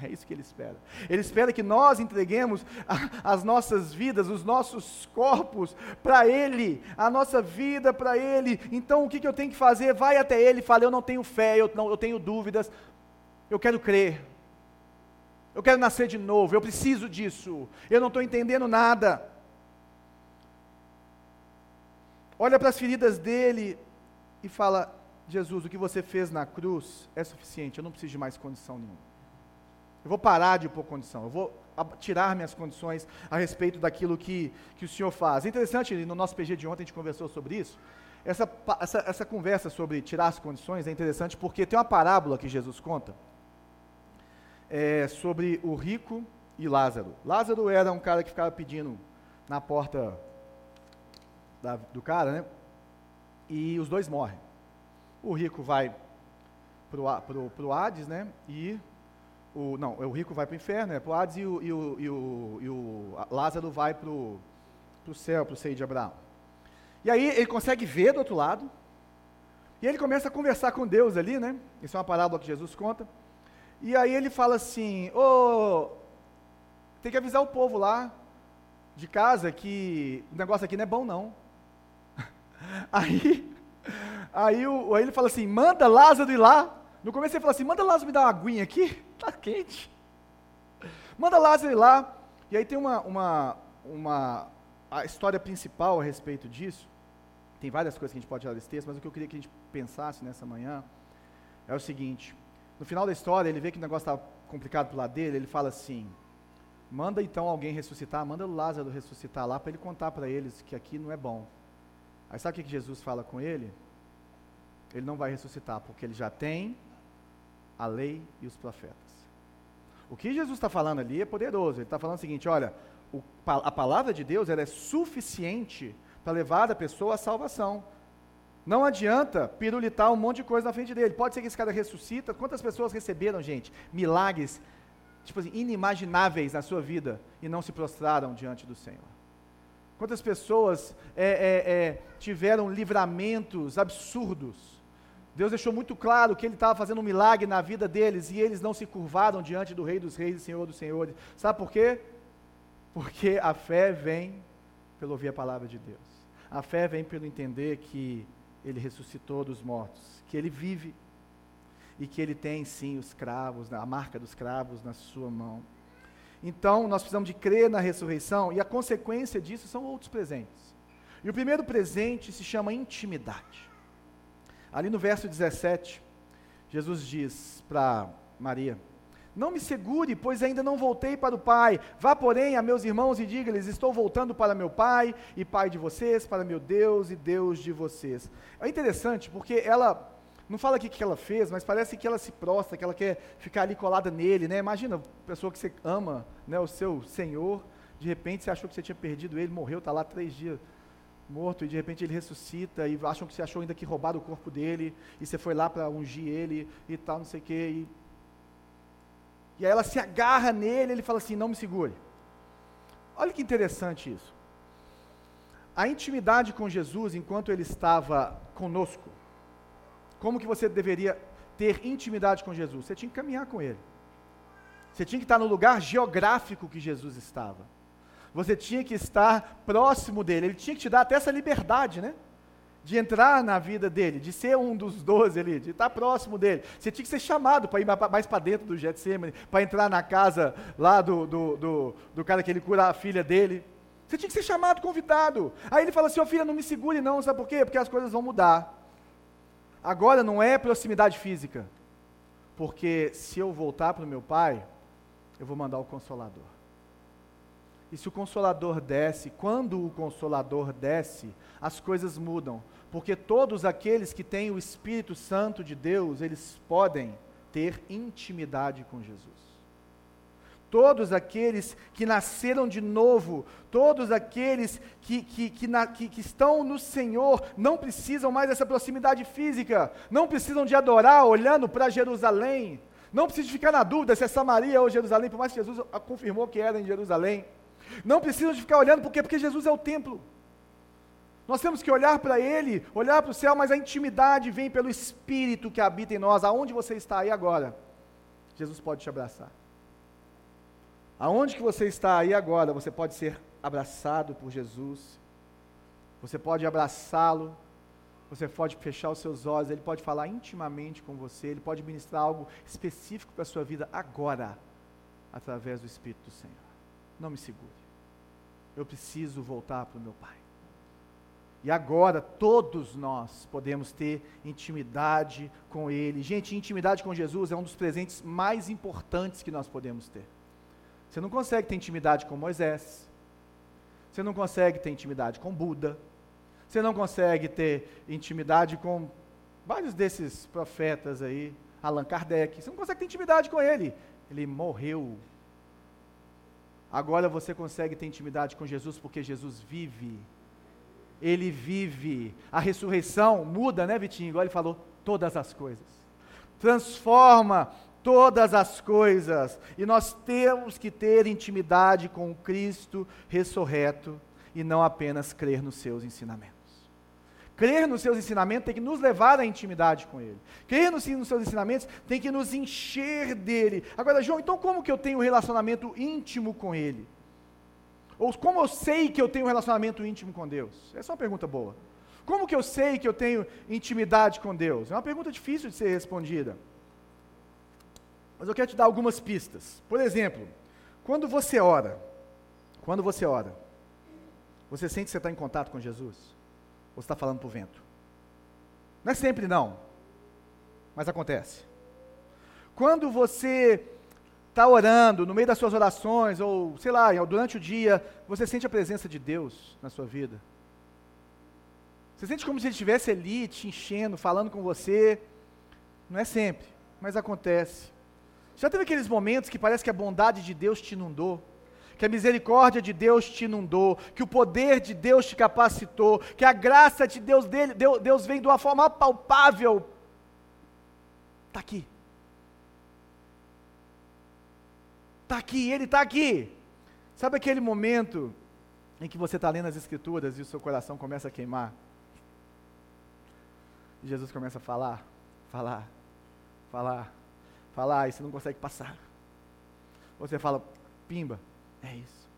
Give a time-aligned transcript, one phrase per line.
[0.00, 0.76] É isso que ele espera.
[1.10, 7.10] Ele espera que nós entreguemos a, as nossas vidas, os nossos corpos para Ele, a
[7.10, 8.60] nossa vida para Ele.
[8.70, 9.92] Então o que, que eu tenho que fazer?
[9.92, 12.70] Vai até Ele e fala: Eu não tenho fé, eu, não, eu tenho dúvidas,
[13.50, 14.20] eu quero crer,
[15.52, 19.28] eu quero nascer de novo, eu preciso disso, eu não estou entendendo nada.
[22.38, 23.76] Olha para as feridas dele
[24.44, 24.94] e fala:
[25.28, 28.78] Jesus, o que você fez na cruz é suficiente, eu não preciso de mais condição
[28.78, 29.07] nenhuma.
[30.08, 31.62] Eu vou parar de pôr condição, eu vou
[32.00, 35.44] tirar minhas condições a respeito daquilo que, que o Senhor faz.
[35.44, 37.78] É interessante, no nosso PG de ontem a gente conversou sobre isso.
[38.24, 42.48] Essa, essa, essa conversa sobre tirar as condições é interessante porque tem uma parábola que
[42.48, 43.14] Jesus conta
[44.70, 46.24] é, sobre o rico
[46.58, 47.14] e Lázaro.
[47.22, 48.98] Lázaro era um cara que ficava pedindo
[49.46, 50.18] na porta
[51.62, 52.44] da, do cara, né?
[53.46, 54.38] E os dois morrem.
[55.22, 55.94] O rico vai
[56.90, 58.26] para o Hades, né?
[58.48, 58.80] E
[59.58, 61.72] o, não, o rico vai para o inferno, é para o Hades, e o, e
[61.72, 64.38] o, e o, e o Lázaro vai para o
[65.14, 66.12] céu, para o seio de Abraão.
[67.04, 68.70] E aí ele consegue ver do outro lado,
[69.82, 71.56] e ele começa a conversar com Deus ali, né?
[71.82, 73.08] Isso é uma parábola que Jesus conta.
[73.82, 75.90] E aí ele fala assim: Ô, oh,
[77.02, 78.12] tem que avisar o povo lá
[78.94, 81.32] de casa que o negócio aqui não é bom, não.
[82.92, 83.52] aí,
[84.32, 86.77] aí, o, aí ele fala assim: manda Lázaro ir lá.
[87.02, 89.02] No começo ele fala assim: manda Lázaro me dar uma aguinha aqui.
[89.14, 89.90] Está quente.
[91.18, 92.16] Manda Lázaro ir lá.
[92.50, 94.48] E aí tem uma, uma, uma
[94.90, 96.88] a história principal a respeito disso.
[97.60, 99.28] Tem várias coisas que a gente pode tirar desse texto, mas o que eu queria
[99.28, 100.82] que a gente pensasse nessa manhã
[101.66, 102.34] é o seguinte:
[102.78, 105.46] no final da história, ele vê que o negócio está complicado para lado dele, ele
[105.46, 106.08] fala assim:
[106.90, 110.74] manda então alguém ressuscitar, manda o Lázaro ressuscitar lá para ele contar para eles que
[110.74, 111.46] aqui não é bom.
[112.30, 113.72] Aí sabe o que Jesus fala com ele?
[114.94, 116.76] Ele não vai ressuscitar, porque ele já tem
[117.78, 118.96] a lei e os profetas.
[120.10, 121.78] O que Jesus está falando ali é poderoso.
[121.78, 122.72] Ele está falando o seguinte: olha,
[123.12, 127.84] o, a palavra de Deus ela é suficiente para levar a pessoa à salvação.
[128.66, 131.14] Não adianta pirulitar um monte de coisa na frente dele.
[131.14, 132.34] Pode ser que esse cara ressuscita.
[132.34, 134.60] Quantas pessoas receberam, gente, milagres,
[135.24, 139.08] tipo assim, inimagináveis na sua vida e não se prostraram diante do Senhor?
[139.98, 144.77] Quantas pessoas é, é, é, tiveram livramentos absurdos?
[145.34, 148.60] Deus deixou muito claro que Ele estava fazendo um milagre na vida deles e eles
[148.60, 151.14] não se curvaram diante do Rei dos Reis e Senhor dos Senhores.
[151.36, 152.00] Sabe por quê?
[152.92, 154.42] Porque a fé vem
[154.98, 155.98] pelo ouvir a palavra de Deus.
[156.50, 158.26] A fé vem pelo entender que
[158.64, 160.94] ele ressuscitou dos mortos, que ele vive
[161.98, 165.62] e que ele tem sim os cravos, a marca dos cravos na sua mão.
[166.42, 170.74] Então, nós precisamos de crer na ressurreição e a consequência disso são outros presentes.
[171.22, 173.67] E o primeiro presente se chama intimidade.
[174.72, 176.02] Ali no verso 17,
[176.70, 178.78] Jesus diz para Maria:
[179.38, 181.78] não me segure, pois ainda não voltei para o Pai.
[182.00, 185.78] Vá, porém, a meus irmãos e diga-lhes: Estou voltando para meu Pai e Pai de
[185.78, 188.28] vocês, para meu Deus e Deus de vocês.
[188.60, 190.12] É interessante porque ela
[190.48, 192.94] não fala aqui o que ela fez, mas parece que ela se prostra, que ela
[192.94, 194.58] quer ficar ali colada nele, né?
[194.58, 197.62] Imagina, a pessoa que você ama, né, o seu Senhor,
[198.00, 200.58] de repente você achou que você tinha perdido ele, morreu, está lá três dias
[201.28, 204.22] morto, e de repente ele ressuscita, e acham que você achou ainda que roubaram o
[204.22, 207.70] corpo dele, e você foi lá para ungir ele, e tal, não sei o quê,
[207.70, 207.98] e
[209.58, 211.92] e aí ela se agarra nele, ele fala assim: não me segure.
[213.16, 214.34] Olha que interessante isso.
[215.74, 219.10] A intimidade com Jesus enquanto ele estava conosco.
[220.20, 221.18] Como que você deveria
[221.56, 222.86] ter intimidade com Jesus?
[222.86, 223.78] Você tinha que caminhar com ele.
[224.92, 227.64] Você tinha que estar no lugar geográfico que Jesus estava.
[228.38, 230.46] Você tinha que estar próximo dele.
[230.46, 232.14] Ele tinha que te dar até essa liberdade, né?
[232.84, 236.62] de entrar na vida dele, de ser um dos doze ali, de estar próximo dele.
[236.78, 240.02] Você tinha que ser chamado para ir mais para dentro do Getsemane, para entrar na
[240.02, 243.62] casa lá do, do, do, do, cara que ele cura a filha dele.
[244.06, 245.52] Você tinha que ser chamado, convidado.
[245.70, 247.62] Aí ele fala assim, ô oh, filha, não me segure não, sabe por quê?
[247.64, 248.72] Porque as coisas vão mudar.
[249.82, 251.68] Agora não é proximidade física,
[252.56, 254.64] porque se eu voltar para o meu pai,
[255.38, 256.57] eu vou mandar o Consolador.
[257.90, 262.62] E se o Consolador desce, quando o Consolador desce, as coisas mudam.
[262.90, 267.14] Porque todos aqueles que têm o Espírito Santo de Deus, eles podem
[267.52, 269.48] ter intimidade com Jesus.
[270.70, 276.62] Todos aqueles que nasceram de novo, todos aqueles que, que, que, na, que, que estão
[276.62, 282.78] no Senhor, não precisam mais dessa proximidade física, não precisam de adorar olhando para Jerusalém,
[283.10, 286.46] não precisam ficar na dúvida se é Samaria ou Jerusalém, por mais que Jesus confirmou
[286.46, 287.46] que era em Jerusalém.
[288.04, 289.22] Não precisam de ficar olhando, por quê?
[289.22, 290.20] Porque Jesus é o templo.
[291.48, 294.90] Nós temos que olhar para Ele, olhar para o céu, mas a intimidade vem pelo
[294.90, 296.44] Espírito que habita em nós.
[296.44, 297.74] Aonde você está aí agora?
[298.54, 299.50] Jesus pode te abraçar.
[301.18, 305.18] Aonde que você está aí agora, você pode ser abraçado por Jesus.
[306.20, 307.56] Você pode abraçá-lo.
[308.28, 312.20] Você pode fechar os seus olhos, ele pode falar intimamente com você, ele pode ministrar
[312.20, 314.58] algo específico para a sua vida agora,
[315.32, 316.67] através do Espírito do Senhor
[317.20, 317.70] não me segure.
[318.76, 320.36] Eu preciso voltar para o meu Pai.
[321.64, 326.22] E agora todos nós podemos ter intimidade com Ele.
[326.22, 330.24] Gente, intimidade com Jesus é um dos presentes mais importantes que nós podemos ter.
[331.10, 333.08] Você não consegue ter intimidade com Moisés.
[334.12, 335.98] Você não consegue ter intimidade com Buda.
[336.68, 339.08] Você não consegue ter intimidade com
[339.66, 342.60] vários desses profetas aí, Allan Kardec.
[342.60, 343.94] Você não consegue ter intimidade com ele.
[344.30, 345.16] Ele morreu
[346.90, 350.18] Agora você consegue ter intimidade com Jesus porque Jesus vive.
[351.20, 352.34] Ele vive.
[352.50, 354.30] A ressurreição muda, né, Vitinho?
[354.30, 355.86] Igual ele falou, todas as coisas.
[356.58, 357.70] Transforma
[358.02, 359.58] todas as coisas.
[359.76, 364.20] E nós temos que ter intimidade com Cristo ressurreto
[364.54, 366.57] e não apenas crer nos seus ensinamentos.
[367.58, 370.38] Crer nos seus ensinamentos tem que nos levar à intimidade com Ele.
[370.68, 373.82] Crer nos, seus ensinamentos tem que nos encher dele.
[373.96, 377.04] Agora, João, então como que eu tenho um relacionamento íntimo com Ele?
[378.16, 380.70] Ou como eu sei que eu tenho um relacionamento íntimo com Deus?
[380.94, 381.74] Essa é uma pergunta boa.
[382.24, 384.92] Como que eu sei que eu tenho intimidade com Deus?
[384.92, 386.56] É uma pergunta difícil de ser respondida.
[388.38, 389.82] Mas eu quero te dar algumas pistas.
[389.88, 390.46] Por exemplo,
[391.02, 391.98] quando você ora,
[392.82, 393.52] quando você ora,
[394.70, 396.37] você sente que você está em contato com Jesus?
[396.98, 397.80] Ou está falando para o vento?
[399.04, 399.78] Não é sempre não,
[400.96, 401.62] mas acontece.
[402.74, 403.86] Quando você
[404.48, 408.66] está orando, no meio das suas orações, ou sei lá, durante o dia, você sente
[408.66, 410.42] a presença de Deus na sua vida.
[412.16, 415.20] Você sente como se ele estivesse ali, te enchendo, falando com você.
[416.10, 416.66] Não é sempre,
[417.00, 417.92] mas acontece.
[418.56, 421.44] Já teve aqueles momentos que parece que a bondade de Deus te inundou?
[421.98, 426.44] Que a misericórdia de Deus te inundou, que o poder de Deus te capacitou, que
[426.44, 429.84] a graça de Deus, dele, Deus vem de uma forma palpável.
[431.48, 431.84] Está aqui.
[435.24, 436.56] Está aqui, Ele está aqui.
[437.16, 438.32] Sabe aquele momento
[439.00, 441.72] em que você está lendo as Escrituras e o seu coração começa a queimar?
[444.04, 445.04] E Jesus começa a falar,
[445.50, 445.88] falar,
[446.70, 447.12] falar,
[447.74, 448.96] falar, e você não consegue passar.
[450.20, 450.62] Você fala,
[451.08, 451.40] pimba,
[451.82, 452.28] é isso.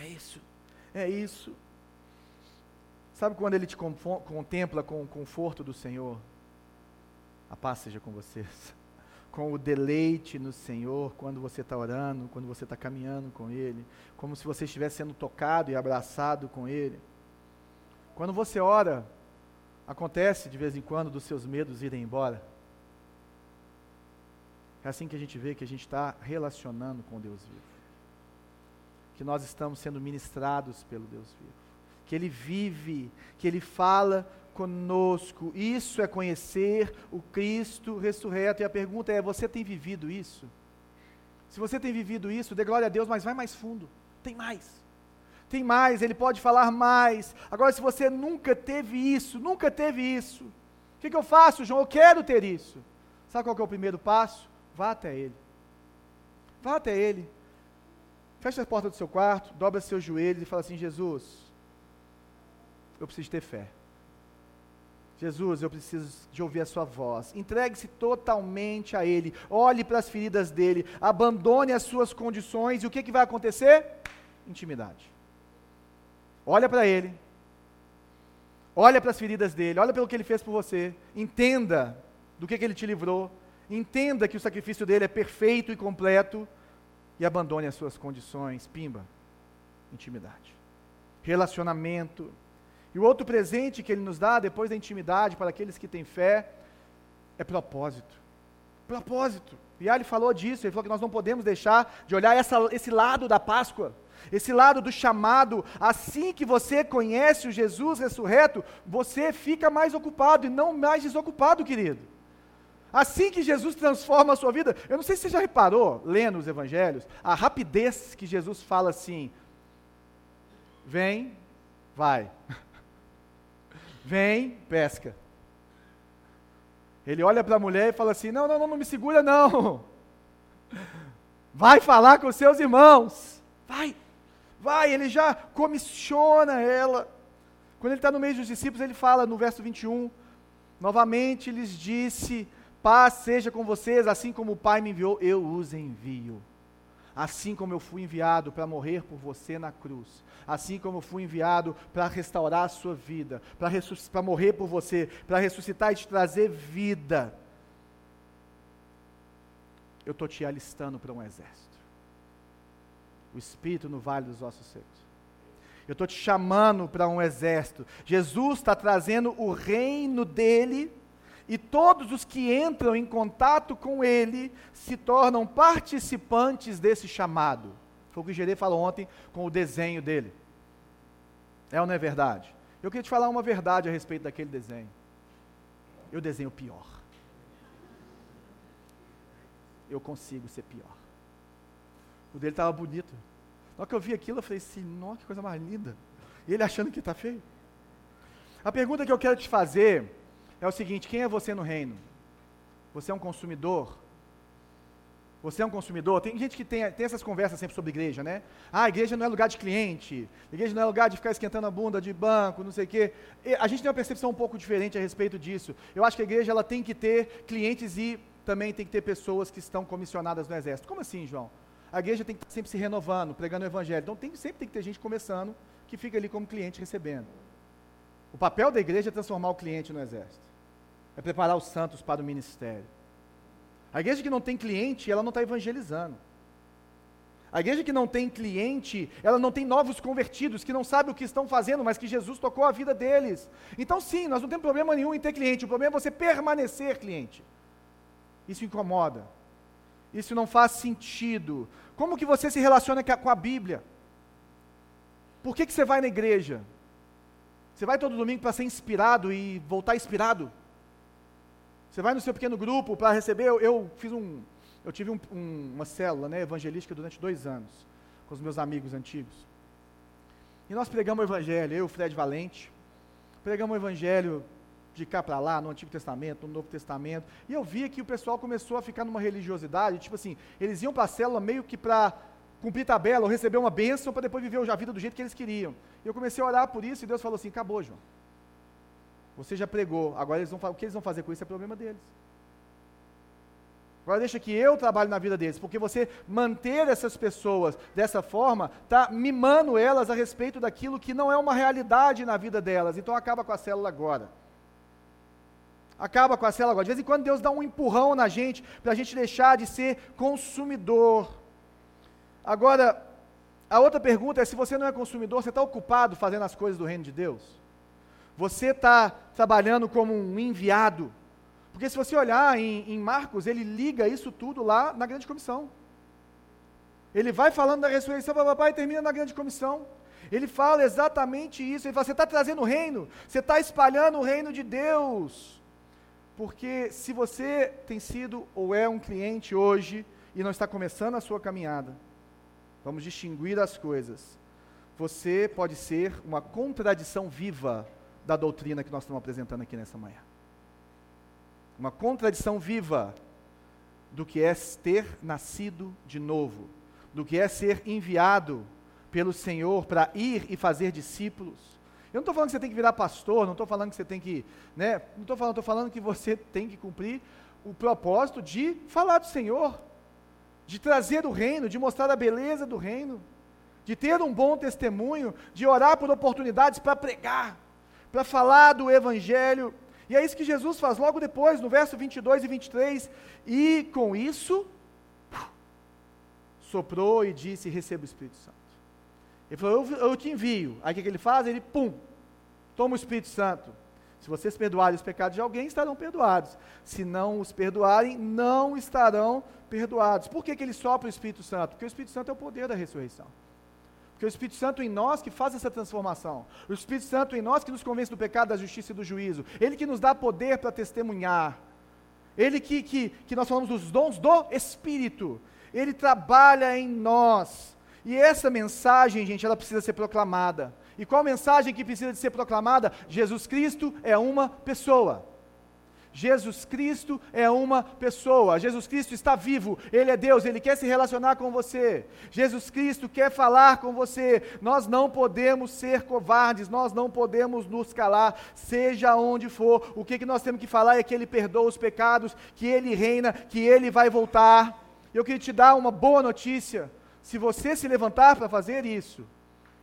[0.00, 0.40] É isso.
[0.94, 1.52] É isso.
[3.14, 6.16] Sabe quando ele te contempla com o conforto do Senhor?
[7.50, 8.46] A paz seja com vocês.
[9.30, 13.84] Com o deleite no Senhor, quando você está orando, quando você está caminhando com Ele,
[14.16, 16.98] como se você estivesse sendo tocado e abraçado com Ele.
[18.16, 19.06] Quando você ora,
[19.86, 22.42] acontece de vez em quando dos seus medos irem embora.
[24.82, 27.77] É assim que a gente vê que a gente está relacionando com Deus vivo
[29.18, 31.52] que nós estamos sendo ministrados pelo Deus vivo.
[32.06, 35.50] Que Ele vive, que Ele fala conosco.
[35.56, 38.62] Isso é conhecer o Cristo ressurreto.
[38.62, 40.48] E a pergunta é: você tem vivido isso?
[41.50, 43.90] Se você tem vivido isso, dê glória a Deus, mas vai mais fundo.
[44.22, 44.80] Tem mais.
[45.50, 47.34] Tem mais, Ele pode falar mais.
[47.50, 51.80] Agora, se você nunca teve isso, nunca teve isso, o que, que eu faço, João?
[51.80, 52.78] Eu quero ter isso.
[53.28, 54.48] Sabe qual é o primeiro passo?
[54.76, 55.34] Vá até Ele.
[56.62, 57.28] Vá até Ele.
[58.40, 61.24] Feche a porta do seu quarto, dobra seus joelhos e fala assim: Jesus,
[63.00, 63.68] eu preciso ter fé.
[65.18, 67.34] Jesus, eu preciso de ouvir a sua voz.
[67.34, 69.34] Entregue-se totalmente a Ele.
[69.50, 70.86] Olhe para as feridas dele.
[71.00, 72.84] Abandone as suas condições.
[72.84, 73.84] E o que, que vai acontecer?
[74.46, 75.10] Intimidade.
[76.46, 77.12] Olha para Ele.
[78.76, 79.80] Olha para as feridas dele.
[79.80, 80.94] Olha pelo que Ele fez por você.
[81.16, 81.98] Entenda
[82.38, 83.28] do que, que Ele te livrou.
[83.68, 86.46] Entenda que o sacrifício dele é perfeito e completo
[87.18, 88.66] e abandone as suas condições.
[88.66, 89.04] Pimba,
[89.92, 90.54] intimidade.
[91.22, 92.30] Relacionamento.
[92.94, 96.04] E o outro presente que ele nos dá depois da intimidade para aqueles que têm
[96.04, 96.50] fé
[97.36, 98.16] é propósito.
[98.86, 99.56] Propósito.
[99.80, 102.90] E Ali falou disso, ele falou que nós não podemos deixar de olhar essa, esse
[102.90, 103.94] lado da Páscoa,
[104.32, 105.64] esse lado do chamado.
[105.78, 111.64] Assim que você conhece o Jesus ressurreto, você fica mais ocupado e não mais desocupado,
[111.64, 112.00] querido.
[112.92, 116.38] Assim que Jesus transforma a sua vida, eu não sei se você já reparou, lendo
[116.38, 119.30] os evangelhos, a rapidez que Jesus fala assim:
[120.86, 121.32] vem,
[121.94, 122.30] vai.
[124.04, 125.14] Vem, pesca.
[127.06, 129.84] Ele olha para a mulher e fala assim: não, não, não, não me segura, não.
[131.52, 133.42] Vai falar com seus irmãos.
[133.66, 133.94] Vai,
[134.60, 134.92] vai.
[134.94, 137.06] Ele já comissiona ela.
[137.80, 140.10] Quando ele está no meio dos discípulos, ele fala no verso 21,
[140.80, 142.48] novamente lhes disse
[142.88, 146.40] Paz seja com vocês, assim como o Pai me enviou, eu os envio.
[147.14, 151.24] Assim como eu fui enviado para morrer por você na cruz, assim como eu fui
[151.24, 156.48] enviado para restaurar a sua vida, para morrer por você, para ressuscitar e te trazer
[156.48, 157.34] vida,
[160.06, 161.76] eu estou te alistando para um exército.
[163.34, 165.06] O Espírito no vale dos ossos secos.
[165.86, 167.86] Eu estou te chamando para um exército.
[168.06, 170.90] Jesus está trazendo o reino dele
[171.48, 177.72] e todos os que entram em contato com ele se tornam participantes desse chamado.
[178.12, 180.32] Foi o que o Gerê falou ontem com o desenho dele.
[181.72, 182.54] É ou não é verdade?
[182.82, 184.88] Eu queria te falar uma verdade a respeito daquele desenho.
[186.12, 186.86] Eu desenho pior.
[189.90, 190.96] Eu consigo ser pior.
[192.34, 193.12] O dele estava bonito.
[193.76, 195.96] Na hora que eu vi aquilo, eu falei assim, nossa, que coisa mais linda.
[196.46, 197.42] E ele achando que está feio.
[198.64, 200.17] A pergunta que eu quero te fazer
[200.60, 201.96] é o seguinte: quem é você no reino?
[202.94, 203.96] Você é um consumidor?
[205.40, 206.20] Você é um consumidor?
[206.20, 208.42] Tem gente que tem, tem essas conversas sempre sobre igreja, né?
[208.72, 211.70] Ah, igreja não é lugar de cliente, igreja não é lugar de ficar esquentando a
[211.70, 213.12] bunda de banco, não sei o quê.
[213.44, 215.76] E a gente tem uma percepção um pouco diferente a respeito disso.
[215.94, 219.02] Eu acho que a igreja ela tem que ter clientes e também tem que ter
[219.02, 220.88] pessoas que estão comissionadas no exército.
[220.88, 221.48] Como assim, João?
[221.92, 224.02] A igreja tem que estar sempre se renovando, pregando o evangelho.
[224.02, 225.54] Então tem, sempre tem que ter gente começando
[225.86, 227.26] que fica ali como cliente recebendo.
[228.32, 230.47] O papel da igreja é transformar o cliente no exército
[231.18, 232.84] é preparar os santos para o ministério.
[233.92, 236.14] A igreja que não tem cliente, ela não está evangelizando.
[237.50, 241.14] A igreja que não tem cliente, ela não tem novos convertidos, que não sabem o
[241.14, 243.50] que estão fazendo, mas que Jesus tocou a vida deles.
[243.76, 246.98] Então, sim, nós não temos problema nenhum em ter cliente, o problema é você permanecer
[246.98, 247.42] cliente.
[248.46, 249.26] Isso incomoda.
[250.14, 251.68] Isso não faz sentido.
[251.96, 253.82] Como que você se relaciona com a Bíblia?
[255.42, 256.60] Por que, que você vai na igreja?
[257.74, 260.52] Você vai todo domingo para ser inspirado e voltar inspirado?
[261.90, 263.44] Você vai no seu pequeno grupo para receber.
[263.44, 264.40] Eu, eu, fiz um,
[264.84, 267.70] eu tive um, um, uma célula né, evangelística durante dois anos,
[268.28, 269.46] com os meus amigos antigos.
[270.68, 272.70] E nós pregamos o Evangelho, eu Fred Valente,
[273.42, 274.44] pregamos o Evangelho
[274.94, 278.04] de cá para lá, no Antigo Testamento, no Novo Testamento, e eu via que o
[278.04, 281.76] pessoal começou a ficar numa religiosidade, tipo assim, eles iam para a célula meio que
[281.76, 282.12] para
[282.60, 285.34] cumprir tabela ou receber uma bênção para depois viver a vida do jeito que eles
[285.34, 285.74] queriam.
[286.04, 287.98] E eu comecei a orar por isso e Deus falou assim: acabou, João.
[289.38, 291.76] Você já pregou, agora eles vão, o que eles vão fazer com isso é problema
[291.76, 292.02] deles.
[294.04, 298.70] Agora deixa que eu trabalhe na vida deles, porque você manter essas pessoas dessa forma
[298.82, 302.96] está mimando elas a respeito daquilo que não é uma realidade na vida delas.
[302.98, 304.28] Então acaba com a célula agora.
[305.96, 306.84] Acaba com a célula agora.
[306.84, 309.66] De vez em quando Deus dá um empurrão na gente para a gente deixar de
[309.66, 311.30] ser consumidor.
[312.42, 313.06] Agora,
[313.70, 316.78] a outra pergunta é: se você não é consumidor, você está ocupado fazendo as coisas
[316.78, 317.57] do reino de Deus?
[318.38, 321.12] Você está trabalhando como um enviado?
[321.72, 325.68] Porque se você olhar em, em, Marcos, ele liga isso tudo lá na grande comissão.
[327.14, 329.86] Ele vai falando da ressurreição, papai, e termina na grande comissão.
[330.32, 331.86] Ele fala exatamente isso.
[331.86, 335.60] Ele fala: você está trazendo o reino, você está espalhando o reino de Deus.
[336.34, 341.20] Porque se você tem sido ou é um cliente hoje e não está começando a
[341.20, 341.96] sua caminhada,
[342.84, 344.38] Vamos distinguir as coisas.
[344.96, 347.86] Você pode ser uma contradição viva
[348.28, 350.18] da doutrina que nós estamos apresentando aqui nessa manhã.
[351.78, 353.14] Uma contradição viva
[354.12, 356.68] do que é ter nascido de novo,
[357.14, 358.66] do que é ser enviado
[359.10, 361.58] pelo Senhor para ir e fazer discípulos.
[362.12, 364.04] Eu não estou falando que você tem que virar pastor, não estou falando que você
[364.04, 364.44] tem que,
[364.76, 365.00] né?
[365.16, 367.22] Não estou falando, estou falando que você tem que cumprir
[367.64, 369.80] o propósito de falar do Senhor,
[370.66, 373.22] de trazer o reino, de mostrar a beleza do reino,
[373.86, 377.56] de ter um bom testemunho, de orar por oportunidades para pregar,
[378.10, 379.74] para falar do Evangelho.
[380.08, 383.10] E é isso que Jesus faz logo depois, no verso 22 e 23.
[383.46, 384.66] E com isso,
[386.62, 388.56] soprou e disse: Receba o Espírito Santo.
[389.50, 390.78] Ele falou: Eu, eu te envio.
[390.82, 391.46] Aí o que, que ele faz?
[391.46, 391.92] Ele, pum,
[392.76, 393.70] toma o Espírito Santo.
[394.20, 396.58] Se vocês perdoarem os pecados de alguém, estarão perdoados.
[396.84, 400.28] Se não os perdoarem, não estarão perdoados.
[400.28, 401.70] Por que, que ele sopra o Espírito Santo?
[401.70, 403.26] Porque o Espírito Santo é o poder da ressurreição.
[404.18, 406.44] Porque o Espírito Santo em nós que faz essa transformação.
[406.68, 409.44] O Espírito Santo em nós que nos convence do pecado, da justiça e do juízo.
[409.60, 411.56] Ele que nos dá poder para testemunhar.
[412.36, 415.40] Ele que, que, que nós falamos dos dons do Espírito.
[415.72, 417.76] Ele trabalha em nós.
[418.04, 420.74] E essa mensagem, gente, ela precisa ser proclamada.
[420.98, 422.90] E qual mensagem que precisa de ser proclamada?
[423.08, 425.27] Jesus Cristo é uma pessoa.
[426.18, 428.58] Jesus Cristo é uma pessoa.
[428.58, 429.78] Jesus Cristo está vivo.
[429.92, 432.06] Ele é Deus, ele quer se relacionar com você.
[432.28, 434.42] Jesus Cristo quer falar com você.
[434.60, 439.92] Nós não podemos ser covardes, nós não podemos nos calar, seja onde for.
[439.94, 442.96] O que, que nós temos que falar é que ele perdoa os pecados, que ele
[442.96, 444.84] reina, que ele vai voltar.
[445.14, 446.90] Eu queria te dar uma boa notícia.
[447.22, 449.24] Se você se levantar para fazer isso,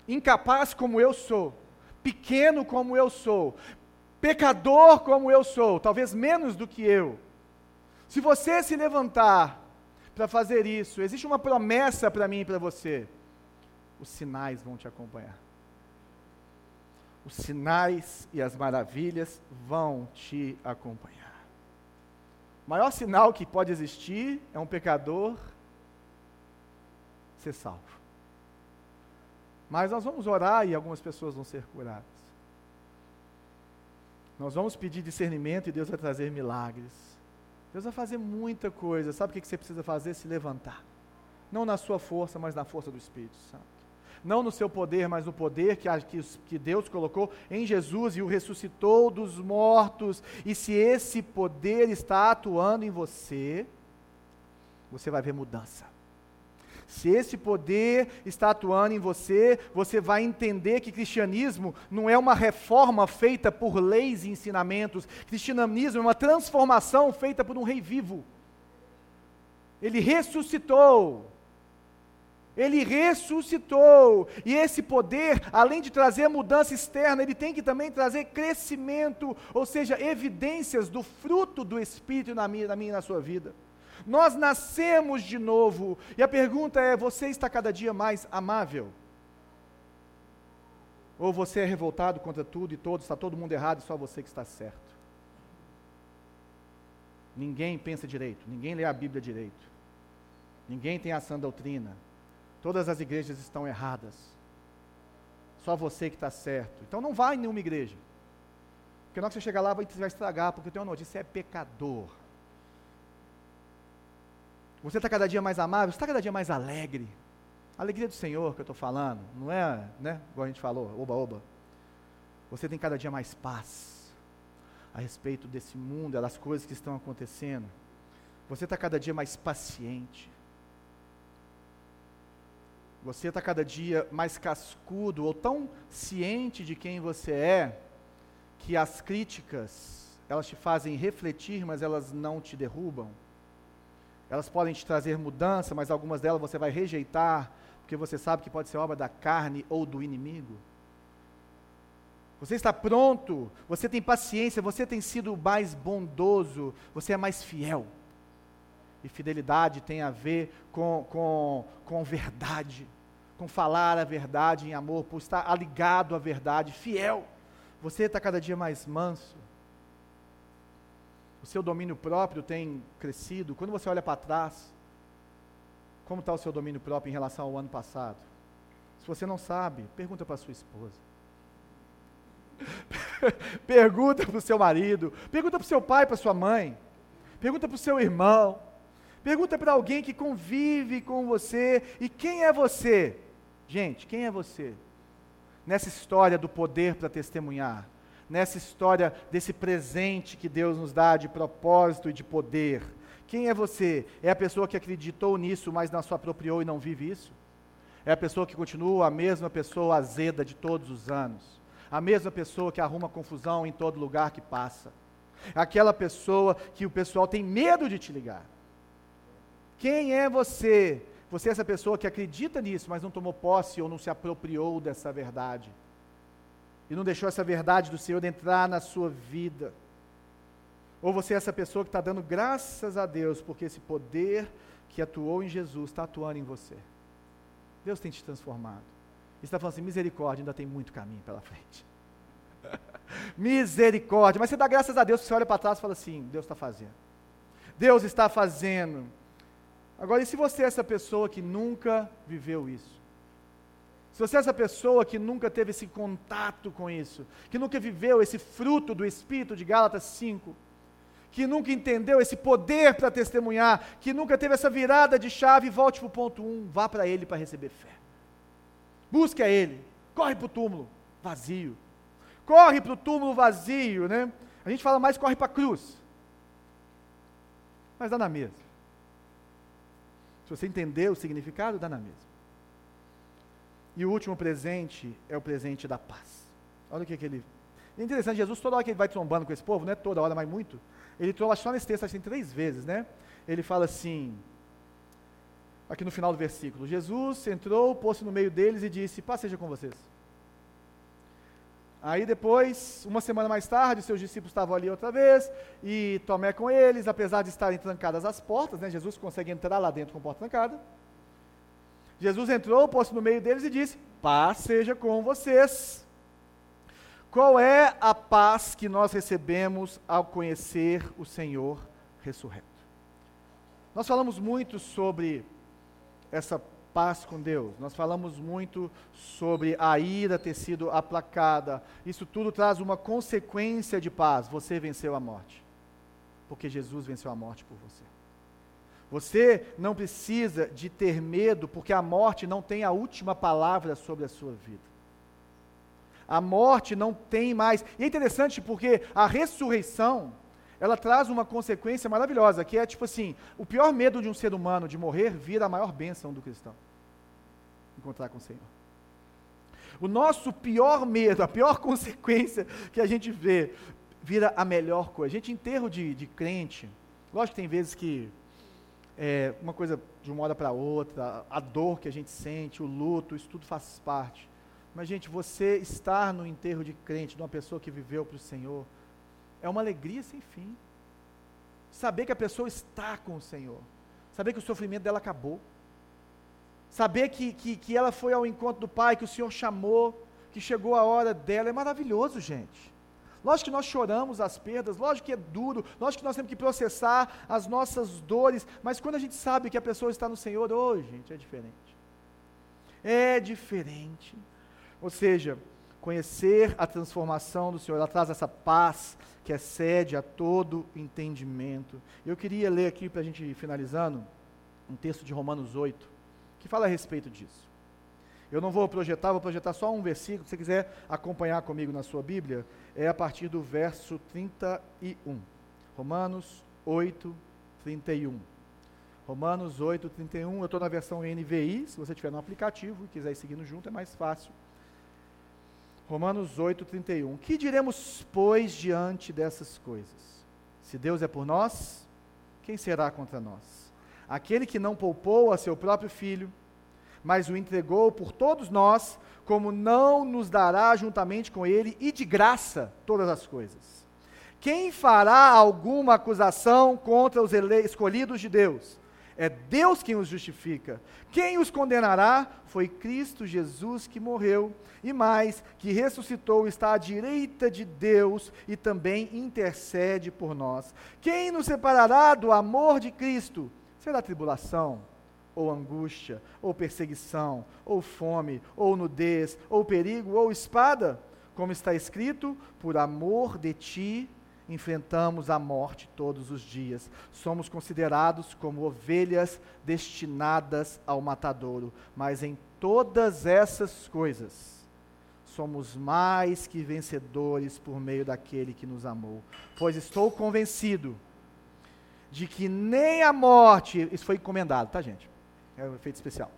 [0.06, 1.58] incapaz como eu sou,
[2.04, 3.56] pequeno como eu sou,
[4.26, 7.20] pecador como eu sou, talvez menos do que eu,
[8.10, 9.62] se você se levantar
[10.16, 13.08] para fazer isso, existe uma promessa para mim e para você:
[14.00, 15.38] os sinais vão te acompanhar.
[17.24, 21.46] Os sinais e as maravilhas vão te acompanhar.
[22.66, 25.38] O maior sinal que pode existir é um pecador
[27.40, 27.80] ser salvo.
[29.70, 32.15] Mas nós vamos orar e algumas pessoas vão ser curadas.
[34.40, 36.92] Nós vamos pedir discernimento e Deus vai trazer milagres.
[37.72, 39.14] Deus vai fazer muita coisa.
[39.14, 40.14] Sabe o que você precisa fazer?
[40.14, 40.84] Se levantar.
[41.52, 43.64] Não na sua força, mas na força do Espírito Santo.
[44.24, 45.88] Não no seu poder, mas no poder que,
[46.48, 50.24] que Deus colocou em Jesus e o ressuscitou dos mortos.
[50.46, 53.66] E se esse poder está atuando em você,
[54.92, 55.95] você vai ver mudança.
[56.88, 62.34] Se esse poder está atuando em você, você vai entender que cristianismo não é uma
[62.34, 65.08] reforma feita por leis e ensinamentos.
[65.28, 68.24] Cristianismo é uma transformação feita por um rei vivo.
[69.82, 71.32] Ele ressuscitou.
[72.56, 74.30] Ele ressuscitou.
[74.46, 79.66] E esse poder, além de trazer mudança externa, ele tem que também trazer crescimento, ou
[79.66, 83.54] seja, evidências do fruto do Espírito na minha, na minha e na sua vida.
[84.06, 85.98] Nós nascemos de novo.
[86.18, 88.92] E a pergunta é: você está cada dia mais amável?
[91.18, 94.22] Ou você é revoltado contra tudo e todos, está todo mundo errado e só você
[94.22, 94.96] que está certo?
[97.36, 99.70] Ninguém pensa direito, ninguém lê a Bíblia direito,
[100.70, 101.96] ninguém tem a sã doutrina,
[102.62, 104.14] todas as igrejas estão erradas,
[105.64, 106.74] só você que está certo.
[106.88, 107.96] Então não vá em nenhuma igreja,
[109.08, 111.24] porque na hora que você chegar lá vai, vai estragar, porque tem uma notícia, é
[111.24, 112.08] pecador.
[114.86, 117.08] Você está cada dia mais amável, você está cada dia mais alegre.
[117.76, 120.22] Alegria do Senhor que eu estou falando, não é, né?
[120.32, 121.42] Igual a gente falou, oba, oba.
[122.52, 124.14] Você tem cada dia mais paz
[124.94, 127.66] a respeito desse mundo, das coisas que estão acontecendo.
[128.48, 130.30] Você está cada dia mais paciente.
[133.04, 137.82] Você está cada dia mais cascudo ou tão ciente de quem você é
[138.60, 143.10] que as críticas elas te fazem refletir, mas elas não te derrubam.
[144.30, 147.52] Elas podem te trazer mudança, mas algumas delas você vai rejeitar,
[147.82, 150.58] porque você sabe que pode ser obra da carne ou do inimigo.
[152.40, 157.86] Você está pronto, você tem paciência, você tem sido mais bondoso, você é mais fiel.
[159.04, 162.88] E fidelidade tem a ver com, com, com verdade,
[163.38, 167.24] com falar a verdade em amor, por estar ligado à verdade, fiel.
[167.82, 169.36] Você está cada dia mais manso.
[171.46, 173.54] O seu domínio próprio tem crescido.
[173.54, 174.74] Quando você olha para trás,
[176.04, 178.18] como está o seu domínio próprio em relação ao ano passado?
[179.00, 180.96] Se você não sabe, pergunta para sua esposa.
[183.68, 186.76] pergunta para o seu marido, pergunta para o seu pai, para sua mãe,
[187.40, 188.58] pergunta para o seu irmão,
[189.24, 191.84] pergunta para alguém que convive com você.
[192.00, 193.20] E quem é você?
[193.68, 194.74] Gente, quem é você?
[195.64, 197.88] Nessa história do poder para testemunhar,
[198.30, 202.82] nessa história desse presente que Deus nos dá de propósito e de poder.
[203.28, 204.06] Quem é você?
[204.22, 207.32] É a pessoa que acreditou nisso, mas não se apropriou e não vive isso?
[208.06, 211.56] É a pessoa que continua a mesma pessoa azeda de todos os anos?
[211.96, 214.92] a mesma pessoa que arruma confusão em todo lugar que passa,
[215.54, 218.46] aquela pessoa que o pessoal tem medo de te ligar.
[219.78, 221.02] Quem é você?
[221.32, 224.80] Você é essa pessoa que acredita nisso, mas não tomou posse ou não se apropriou
[224.80, 225.70] dessa verdade.
[226.90, 229.74] E não deixou essa verdade do Senhor entrar na sua vida.
[231.02, 234.48] Ou você é essa pessoa que está dando graças a Deus, porque esse poder
[234.90, 236.76] que atuou em Jesus está atuando em você.
[237.84, 238.96] Deus tem te transformado
[239.46, 241.86] está falando assim: misericórdia, ainda tem muito caminho pela frente.
[243.38, 244.40] misericórdia.
[244.40, 246.56] Mas você dá graças a Deus, você olha para trás e fala assim: Deus está
[246.56, 246.94] fazendo.
[247.78, 249.06] Deus está fazendo.
[249.98, 253.02] Agora, e se você é essa pessoa que nunca viveu isso?
[254.16, 258.22] Se você é essa pessoa que nunca teve esse contato com isso, que nunca viveu
[258.22, 260.56] esse fruto do Espírito de Gálatas 5,
[261.34, 266.00] que nunca entendeu esse poder para testemunhar, que nunca teve essa virada de chave, volte
[266.00, 267.90] para o ponto 1, um, vá para Ele para receber fé.
[269.12, 269.82] Busque a Ele.
[270.14, 270.88] Corre para o túmulo
[271.22, 271.76] vazio.
[272.46, 274.32] Corre para o túmulo vazio, né?
[274.64, 275.98] A gente fala mais corre para a cruz.
[278.00, 278.56] Mas dá na mesma.
[280.46, 282.35] Se você entender o significado, dá na mesma.
[283.96, 286.46] E o último presente é o presente da paz.
[286.92, 287.44] Olha o que, que ele.
[287.98, 290.22] É interessante, Jesus, toda hora que ele vai trombando com esse povo, não é toda
[290.22, 290.80] hora, mas muito,
[291.20, 293.06] ele tromba só nesse texto assim três vezes, né?
[293.48, 294.38] Ele fala assim:
[295.90, 296.88] aqui no final do versículo.
[296.88, 299.94] Jesus entrou, pôs-se no meio deles e disse: Paz seja com vocês.
[302.02, 305.50] Aí depois, uma semana mais tarde, seus discípulos estavam ali outra vez,
[305.84, 309.90] e Tomé com eles, apesar de estarem trancadas as portas, né, Jesus consegue entrar lá
[309.90, 310.80] dentro com a porta trancada.
[312.20, 316.06] Jesus entrou, pôs-se no meio deles e disse: Paz seja com vocês.
[317.30, 321.80] Qual é a paz que nós recebemos ao conhecer o Senhor
[322.24, 322.64] ressurreto?
[323.94, 325.46] Nós falamos muito sobre
[326.32, 326.62] essa
[326.94, 327.78] paz com Deus.
[327.78, 331.84] Nós falamos muito sobre a ira ter sido aplacada.
[332.06, 334.48] Isso tudo traz uma consequência de paz.
[334.48, 335.62] Você venceu a morte.
[336.48, 338.15] Porque Jesus venceu a morte por você.
[339.12, 344.26] Você não precisa de ter medo, porque a morte não tem a última palavra sobre
[344.26, 344.96] a sua vida.
[346.28, 347.86] A morte não tem mais.
[348.00, 350.34] E é interessante porque a ressurreição
[350.80, 354.54] ela traz uma consequência maravilhosa, que é tipo assim, o pior medo de um ser
[354.54, 356.74] humano de morrer vira a maior bênção do cristão.
[357.98, 358.62] Encontrar com o Senhor.
[360.02, 363.72] O nosso pior medo, a pior consequência que a gente vê,
[364.22, 365.32] vira a melhor coisa.
[365.32, 366.90] A gente, enterro de, de crente,
[367.34, 368.30] lógico que tem vezes que
[369.18, 372.86] é, uma coisa de uma hora para outra, a dor que a gente sente, o
[372.86, 374.50] luto, isso tudo faz parte.
[374.94, 378.40] Mas, gente, você estar no enterro de crente, de uma pessoa que viveu para o
[378.40, 378.86] Senhor,
[379.62, 380.76] é uma alegria sem fim.
[381.92, 383.80] Saber que a pessoa está com o Senhor.
[384.34, 385.60] Saber que o sofrimento dela acabou.
[386.90, 390.62] Saber que, que, que ela foi ao encontro do Pai, que o Senhor chamou, que
[390.62, 391.70] chegou a hora dela.
[391.70, 392.94] É maravilhoso, gente.
[393.46, 396.56] Lógico que nós choramos as perdas, lógico que é duro, lógico que nós temos que
[396.56, 400.74] processar as nossas dores, mas quando a gente sabe que a pessoa está no Senhor,
[400.74, 401.96] hoje, oh, gente, é diferente.
[403.04, 404.36] É diferente.
[405.00, 405.60] Ou seja,
[406.02, 412.02] conhecer a transformação do Senhor, ela traz essa paz que excede a todo entendimento.
[412.26, 414.26] Eu queria ler aqui para a gente ir finalizando,
[414.90, 416.10] um texto de Romanos 8,
[416.58, 417.70] que fala a respeito disso.
[418.56, 422.02] Eu não vou projetar, vou projetar só um versículo, se você quiser acompanhar comigo na
[422.04, 425.42] sua Bíblia, é a partir do verso 31.
[425.98, 427.36] Romanos 8,
[427.84, 428.40] 31.
[429.28, 430.60] Romanos 8, 31.
[430.60, 433.90] Eu estou na versão NVI, se você tiver no aplicativo e quiser ir seguindo junto,
[433.90, 434.54] é mais fácil.
[436.08, 437.36] Romanos 8, 31.
[437.36, 440.46] Que diremos, pois, diante dessas coisas?
[440.82, 442.08] Se Deus é por nós,
[442.64, 443.92] quem será contra nós?
[444.30, 446.50] Aquele que não poupou a seu próprio filho,
[447.26, 452.24] mas o entregou por todos nós, como não nos dará juntamente com ele e de
[452.24, 454.06] graça todas as coisas?
[454.60, 457.52] Quem fará alguma acusação contra os
[457.84, 459.00] escolhidos de Deus?
[459.36, 461.02] É Deus quem os justifica.
[461.32, 464.72] Quem os condenará foi Cristo Jesus que morreu
[465.04, 470.94] e mais, que ressuscitou, está à direita de Deus e também intercede por nós.
[471.20, 473.72] Quem nos separará do amor de Cristo?
[474.00, 475.02] Será tribulação,
[475.56, 481.20] ou angústia, ou perseguição, ou fome, ou nudez, ou perigo, ou espada?
[481.56, 484.30] Como está escrito, por amor de ti
[484.68, 487.10] enfrentamos a morte todos os dias.
[487.32, 494.76] Somos considerados como ovelhas destinadas ao matadouro, mas em todas essas coisas
[495.46, 499.42] somos mais que vencedores por meio daquele que nos amou.
[499.78, 501.16] Pois estou convencido
[502.30, 505.30] de que nem a morte, isso foi encomendado, tá, gente?
[505.78, 506.52] É um efeito especial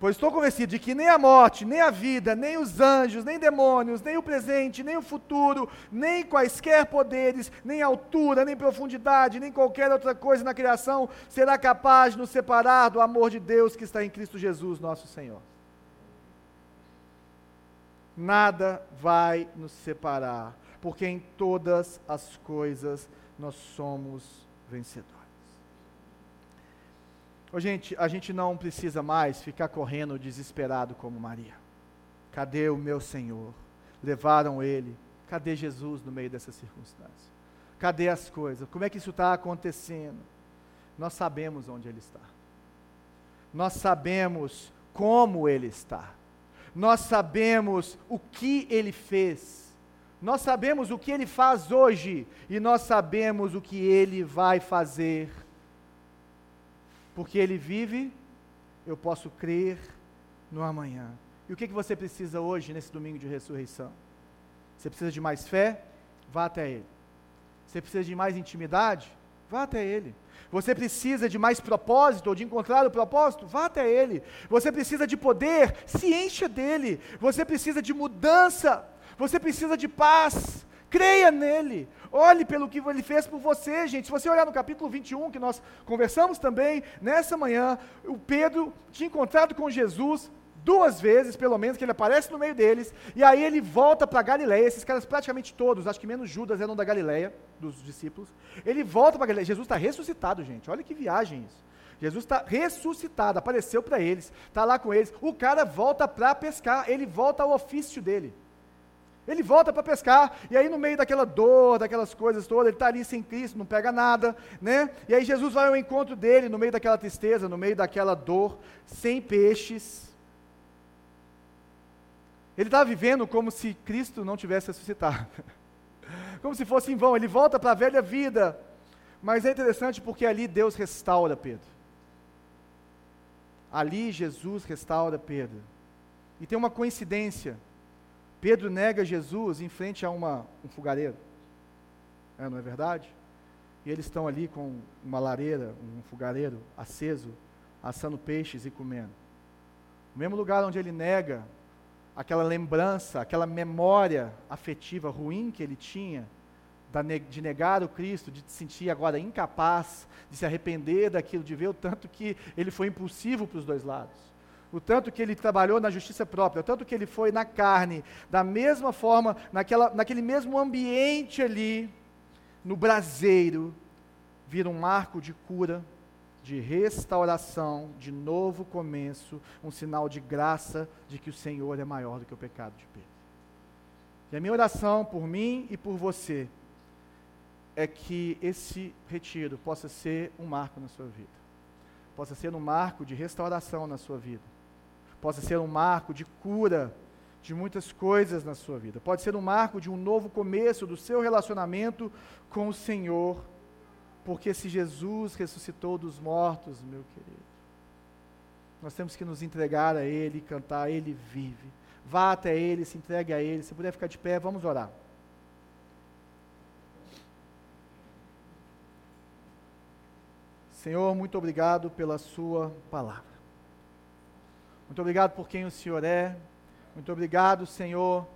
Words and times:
Pois 0.00 0.14
estou 0.14 0.30
convencido 0.30 0.70
de 0.70 0.78
que 0.78 0.94
nem 0.94 1.08
a 1.08 1.18
morte, 1.18 1.64
nem 1.64 1.80
a 1.80 1.90
vida, 1.90 2.36
nem 2.36 2.56
os 2.56 2.80
anjos, 2.80 3.24
nem 3.24 3.36
demônios, 3.36 4.00
nem 4.00 4.16
o 4.16 4.22
presente, 4.22 4.84
nem 4.84 4.96
o 4.96 5.02
futuro, 5.02 5.68
nem 5.90 6.24
quaisquer 6.24 6.86
poderes, 6.86 7.50
nem 7.64 7.82
altura, 7.82 8.44
nem 8.44 8.56
profundidade, 8.56 9.40
nem 9.40 9.50
qualquer 9.50 9.90
outra 9.90 10.14
coisa 10.14 10.44
na 10.44 10.54
criação 10.54 11.08
será 11.28 11.58
capaz 11.58 12.12
de 12.12 12.20
nos 12.20 12.30
separar 12.30 12.90
do 12.90 13.00
amor 13.00 13.28
de 13.28 13.40
Deus 13.40 13.74
que 13.74 13.82
está 13.82 14.04
em 14.04 14.10
Cristo 14.10 14.38
Jesus, 14.38 14.78
nosso 14.78 15.08
Senhor. 15.08 15.42
Nada 18.16 18.80
vai 19.00 19.48
nos 19.56 19.72
separar, 19.72 20.56
porque 20.80 21.06
em 21.06 21.18
todas 21.36 22.00
as 22.06 22.36
coisas 22.44 23.08
nós 23.36 23.56
somos 23.56 24.46
vencedores. 24.70 25.17
Ô, 27.52 27.58
gente, 27.58 27.96
a 27.98 28.08
gente 28.08 28.32
não 28.32 28.56
precisa 28.56 29.02
mais 29.02 29.42
ficar 29.42 29.68
correndo 29.68 30.18
desesperado 30.18 30.94
como 30.94 31.18
Maria. 31.18 31.54
Cadê 32.32 32.68
o 32.68 32.76
meu 32.76 33.00
Senhor? 33.00 33.54
Levaram 34.02 34.62
ele. 34.62 34.94
Cadê 35.28 35.56
Jesus 35.56 36.02
no 36.02 36.12
meio 36.12 36.28
dessa 36.28 36.52
circunstância? 36.52 37.32
Cadê 37.78 38.08
as 38.08 38.28
coisas? 38.28 38.68
Como 38.70 38.84
é 38.84 38.90
que 38.90 38.98
isso 38.98 39.10
está 39.10 39.32
acontecendo? 39.32 40.18
Nós 40.98 41.12
sabemos 41.14 41.68
onde 41.68 41.88
ele 41.88 41.98
está. 41.98 42.20
Nós 43.52 43.74
sabemos 43.74 44.72
como 44.92 45.48
ele 45.48 45.68
está. 45.68 46.10
Nós 46.74 47.00
sabemos 47.00 47.98
o 48.08 48.18
que 48.18 48.66
ele 48.70 48.92
fez. 48.92 49.72
Nós 50.20 50.40
sabemos 50.40 50.90
o 50.90 50.98
que 50.98 51.10
ele 51.10 51.26
faz 51.26 51.70
hoje. 51.70 52.26
E 52.50 52.60
nós 52.60 52.82
sabemos 52.82 53.54
o 53.54 53.60
que 53.60 53.78
ele 53.78 54.22
vai 54.22 54.60
fazer 54.60 55.30
porque 57.18 57.36
Ele 57.36 57.58
vive, 57.58 58.12
eu 58.86 58.96
posso 58.96 59.28
crer 59.28 59.76
no 60.52 60.62
amanhã. 60.62 61.10
E 61.48 61.52
o 61.52 61.56
que, 61.56 61.66
que 61.66 61.74
você 61.74 61.96
precisa 61.96 62.40
hoje, 62.40 62.72
nesse 62.72 62.92
domingo 62.92 63.18
de 63.18 63.26
ressurreição? 63.26 63.90
Você 64.76 64.88
precisa 64.88 65.10
de 65.10 65.20
mais 65.20 65.48
fé? 65.48 65.82
Vá 66.32 66.44
até 66.44 66.70
Ele. 66.70 66.86
Você 67.66 67.80
precisa 67.80 68.04
de 68.04 68.14
mais 68.14 68.36
intimidade? 68.36 69.12
Vá 69.50 69.64
até 69.64 69.84
Ele. 69.84 70.14
Você 70.52 70.76
precisa 70.76 71.28
de 71.28 71.38
mais 71.38 71.58
propósito 71.58 72.28
ou 72.28 72.36
de 72.36 72.44
encontrar 72.44 72.86
o 72.86 72.90
propósito? 72.90 73.48
Vá 73.48 73.64
até 73.64 73.90
Ele. 73.90 74.22
Você 74.48 74.70
precisa 74.70 75.04
de 75.04 75.16
poder? 75.16 75.74
Se 75.86 76.14
encha 76.14 76.48
dele. 76.48 77.00
Você 77.18 77.44
precisa 77.44 77.82
de 77.82 77.92
mudança? 77.92 78.88
Você 79.16 79.40
precisa 79.40 79.76
de 79.76 79.88
paz? 79.88 80.64
Creia 80.88 81.32
nele. 81.32 81.88
Olhe 82.10 82.44
pelo 82.44 82.68
que 82.68 82.78
ele 82.78 83.02
fez 83.02 83.26
por 83.26 83.38
você, 83.38 83.86
gente. 83.86 84.06
Se 84.06 84.10
você 84.10 84.28
olhar 84.28 84.46
no 84.46 84.52
capítulo 84.52 84.88
21, 84.88 85.30
que 85.30 85.38
nós 85.38 85.62
conversamos 85.84 86.38
também 86.38 86.82
nessa 87.00 87.36
manhã, 87.36 87.78
o 88.04 88.18
Pedro 88.18 88.72
tinha 88.90 89.06
encontrado 89.06 89.54
com 89.54 89.68
Jesus 89.70 90.30
duas 90.64 91.00
vezes, 91.00 91.36
pelo 91.36 91.56
menos, 91.56 91.76
que 91.76 91.84
ele 91.84 91.92
aparece 91.92 92.30
no 92.30 92.38
meio 92.38 92.54
deles, 92.54 92.92
e 93.16 93.24
aí 93.24 93.42
ele 93.42 93.60
volta 93.60 94.06
para 94.06 94.20
Galileia, 94.22 94.66
esses 94.66 94.84
caras 94.84 95.04
praticamente 95.04 95.54
todos, 95.54 95.86
acho 95.86 95.98
que 95.98 96.06
menos 96.06 96.28
Judas 96.28 96.60
eram 96.60 96.76
da 96.76 96.84
Galileia, 96.84 97.32
dos 97.58 97.82
discípulos, 97.82 98.28
ele 98.66 98.84
volta 98.84 99.16
para 99.16 99.28
Galileia, 99.28 99.46
Jesus 99.46 99.64
está 99.64 99.76
ressuscitado, 99.76 100.44
gente, 100.44 100.70
olha 100.70 100.82
que 100.82 100.92
viagem 100.92 101.46
isso, 101.48 101.64
Jesus 102.00 102.24
está 102.24 102.44
ressuscitado, 102.46 103.38
apareceu 103.38 103.82
para 103.82 103.98
eles, 103.98 104.32
está 104.46 104.64
lá 104.64 104.78
com 104.78 104.92
eles, 104.92 105.12
o 105.20 105.32
cara 105.32 105.64
volta 105.64 106.06
para 106.06 106.34
pescar, 106.34 106.88
ele 106.88 107.06
volta 107.06 107.42
ao 107.42 107.52
ofício 107.52 108.02
dele, 108.02 108.34
ele 109.28 109.42
volta 109.42 109.72
para 109.72 109.82
pescar, 109.82 110.38
e 110.50 110.56
aí 110.56 110.70
no 110.70 110.78
meio 110.78 110.96
daquela 110.96 111.26
dor, 111.26 111.78
daquelas 111.78 112.14
coisas 112.14 112.46
todas, 112.46 112.68
ele 112.68 112.76
está 112.76 112.86
ali 112.86 113.04
sem 113.04 113.22
Cristo, 113.22 113.58
não 113.58 113.66
pega 113.66 113.92
nada, 113.92 114.34
né? 114.60 114.90
E 115.06 115.14
aí 115.14 115.22
Jesus 115.22 115.52
vai 115.52 115.68
ao 115.68 115.76
encontro 115.76 116.16
dele, 116.16 116.48
no 116.48 116.56
meio 116.56 116.72
daquela 116.72 116.96
tristeza, 116.96 117.46
no 117.46 117.58
meio 117.58 117.76
daquela 117.76 118.14
dor, 118.14 118.56
sem 118.86 119.20
peixes. 119.20 120.08
Ele 122.56 122.68
está 122.68 122.82
vivendo 122.82 123.26
como 123.26 123.50
se 123.50 123.74
Cristo 123.84 124.24
não 124.24 124.36
tivesse 124.36 124.68
ressuscitado. 124.68 125.26
Como 126.40 126.54
se 126.54 126.64
fosse 126.64 126.90
em 126.90 126.96
vão. 126.96 127.14
Ele 127.14 127.26
volta 127.26 127.58
para 127.58 127.72
a 127.72 127.74
velha 127.74 128.00
vida. 128.00 128.58
Mas 129.22 129.44
é 129.44 129.50
interessante 129.50 130.00
porque 130.00 130.24
ali 130.24 130.48
Deus 130.48 130.74
restaura 130.74 131.36
Pedro. 131.36 131.66
Ali 133.70 134.10
Jesus 134.10 134.64
restaura 134.64 135.18
Pedro. 135.18 135.60
E 136.40 136.46
tem 136.46 136.56
uma 136.56 136.70
coincidência 136.70 137.56
Pedro 138.40 138.70
nega 138.70 139.04
Jesus 139.04 139.60
em 139.60 139.68
frente 139.68 140.06
a 140.06 140.10
uma, 140.10 140.46
um 140.64 140.68
fogareiro. 140.68 141.16
É, 142.38 142.48
não 142.48 142.58
é 142.58 142.62
verdade? 142.62 143.08
E 143.84 143.90
eles 143.90 144.06
estão 144.06 144.28
ali 144.28 144.46
com 144.46 144.76
uma 145.04 145.18
lareira, 145.18 145.74
um 145.82 146.02
fogareiro 146.02 146.58
aceso, 146.76 147.30
assando 147.82 148.16
peixes 148.16 148.64
e 148.64 148.70
comendo. 148.70 149.10
O 150.14 150.18
mesmo 150.18 150.36
lugar 150.36 150.64
onde 150.64 150.78
ele 150.78 150.92
nega 150.92 151.42
aquela 152.14 152.42
lembrança, 152.42 153.20
aquela 153.20 153.46
memória 153.46 154.32
afetiva 154.48 155.10
ruim 155.10 155.50
que 155.50 155.62
ele 155.62 155.76
tinha 155.76 156.26
de 157.28 157.42
negar 157.42 157.82
o 157.82 157.88
Cristo, 157.88 158.30
de 158.30 158.40
se 158.46 158.56
sentir 158.58 158.88
agora 158.88 159.18
incapaz, 159.18 160.06
de 160.30 160.36
se 160.36 160.46
arrepender 160.46 161.10
daquilo, 161.10 161.44
de 161.44 161.54
ver 161.54 161.68
o 161.68 161.74
tanto 161.74 162.08
que 162.08 162.36
ele 162.56 162.70
foi 162.70 162.86
impulsivo 162.86 163.46
para 163.46 163.58
os 163.58 163.64
dois 163.64 163.84
lados 163.84 164.28
o 164.72 164.80
tanto 164.80 165.10
que 165.10 165.22
ele 165.22 165.34
trabalhou 165.34 165.80
na 165.80 165.90
justiça 165.90 166.26
própria, 166.26 166.60
o 166.60 166.64
tanto 166.64 166.84
que 166.84 166.94
ele 166.94 167.06
foi 167.06 167.32
na 167.32 167.44
carne, 167.44 168.04
da 168.30 168.44
mesma 168.44 168.92
forma, 168.92 169.36
naquela, 169.52 169.90
naquele 169.94 170.20
mesmo 170.20 170.58
ambiente 170.58 171.40
ali, 171.42 171.90
no 172.64 172.76
braseiro, 172.76 173.74
vira 174.46 174.68
um 174.68 174.78
marco 174.78 175.20
de 175.20 175.32
cura, 175.32 175.82
de 176.42 176.60
restauração, 176.60 177.90
de 177.98 178.12
novo 178.12 178.64
começo, 178.64 179.40
um 179.64 179.70
sinal 179.70 180.08
de 180.08 180.20
graça 180.20 180.88
de 181.08 181.18
que 181.18 181.30
o 181.30 181.32
Senhor 181.32 181.78
é 181.78 181.84
maior 181.84 182.18
do 182.18 182.26
que 182.26 182.34
o 182.34 182.38
pecado 182.38 182.74
de 182.76 182.84
Pedro. 182.86 183.08
E 184.32 184.36
a 184.36 184.40
minha 184.40 184.52
oração 184.52 185.04
por 185.04 185.26
mim 185.26 185.66
e 185.70 185.76
por 185.76 185.96
você 185.96 186.46
é 187.74 187.86
que 187.86 188.36
esse 188.42 188.94
retiro 189.08 189.56
possa 189.58 189.88
ser 189.88 190.30
um 190.38 190.44
marco 190.44 190.78
na 190.78 190.88
sua 190.88 191.06
vida, 191.06 191.28
possa 192.14 192.34
ser 192.34 192.54
um 192.54 192.60
marco 192.60 193.06
de 193.06 193.14
restauração 193.14 193.86
na 193.86 193.96
sua 193.96 194.18
vida 194.18 194.57
possa 195.20 195.40
ser 195.40 195.58
um 195.58 195.66
marco 195.66 196.14
de 196.14 196.24
cura 196.24 196.94
de 197.42 197.54
muitas 197.54 197.92
coisas 197.92 198.44
na 198.44 198.54
sua 198.54 198.78
vida. 198.78 199.00
Pode 199.00 199.22
ser 199.22 199.34
um 199.34 199.40
marco 199.40 199.80
de 199.80 199.90
um 199.90 199.96
novo 199.96 200.28
começo 200.28 200.86
do 200.86 200.96
seu 200.96 201.20
relacionamento 201.20 202.10
com 202.50 202.68
o 202.68 202.74
Senhor 202.74 203.42
Porque 204.28 204.52
se 204.52 204.68
Jesus 204.68 205.34
ressuscitou 205.34 205.96
dos 205.96 206.18
mortos, 206.18 206.82
meu 206.82 207.02
querido, 207.14 207.42
nós 208.82 208.92
temos 208.92 209.16
que 209.16 209.24
nos 209.24 209.42
entregar 209.42 209.96
a 209.96 210.04
Ele 210.04 210.36
e 210.36 210.42
cantar, 210.42 210.90
Ele 210.90 211.16
vive. 211.32 211.66
Vá 212.04 212.32
até 212.32 212.54
Ele, 212.54 212.84
se 212.84 212.98
entregue 212.98 213.32
a 213.32 213.40
Ele. 213.40 213.62
Se 213.62 213.74
puder 213.74 213.90
ficar 213.90 214.06
de 214.06 214.18
pé, 214.18 214.38
vamos 214.38 214.66
orar. 214.66 214.90
Senhor, 220.72 221.14
muito 221.14 221.38
obrigado 221.38 221.88
pela 221.88 222.18
Sua 222.18 222.70
palavra. 222.90 223.27
Muito 224.88 225.00
obrigado 225.00 225.32
por 225.32 225.46
quem 225.46 225.66
o 225.66 225.70
Senhor 225.70 226.02
é. 226.02 226.34
Muito 226.94 227.12
obrigado, 227.12 227.66
Senhor, 227.66 228.26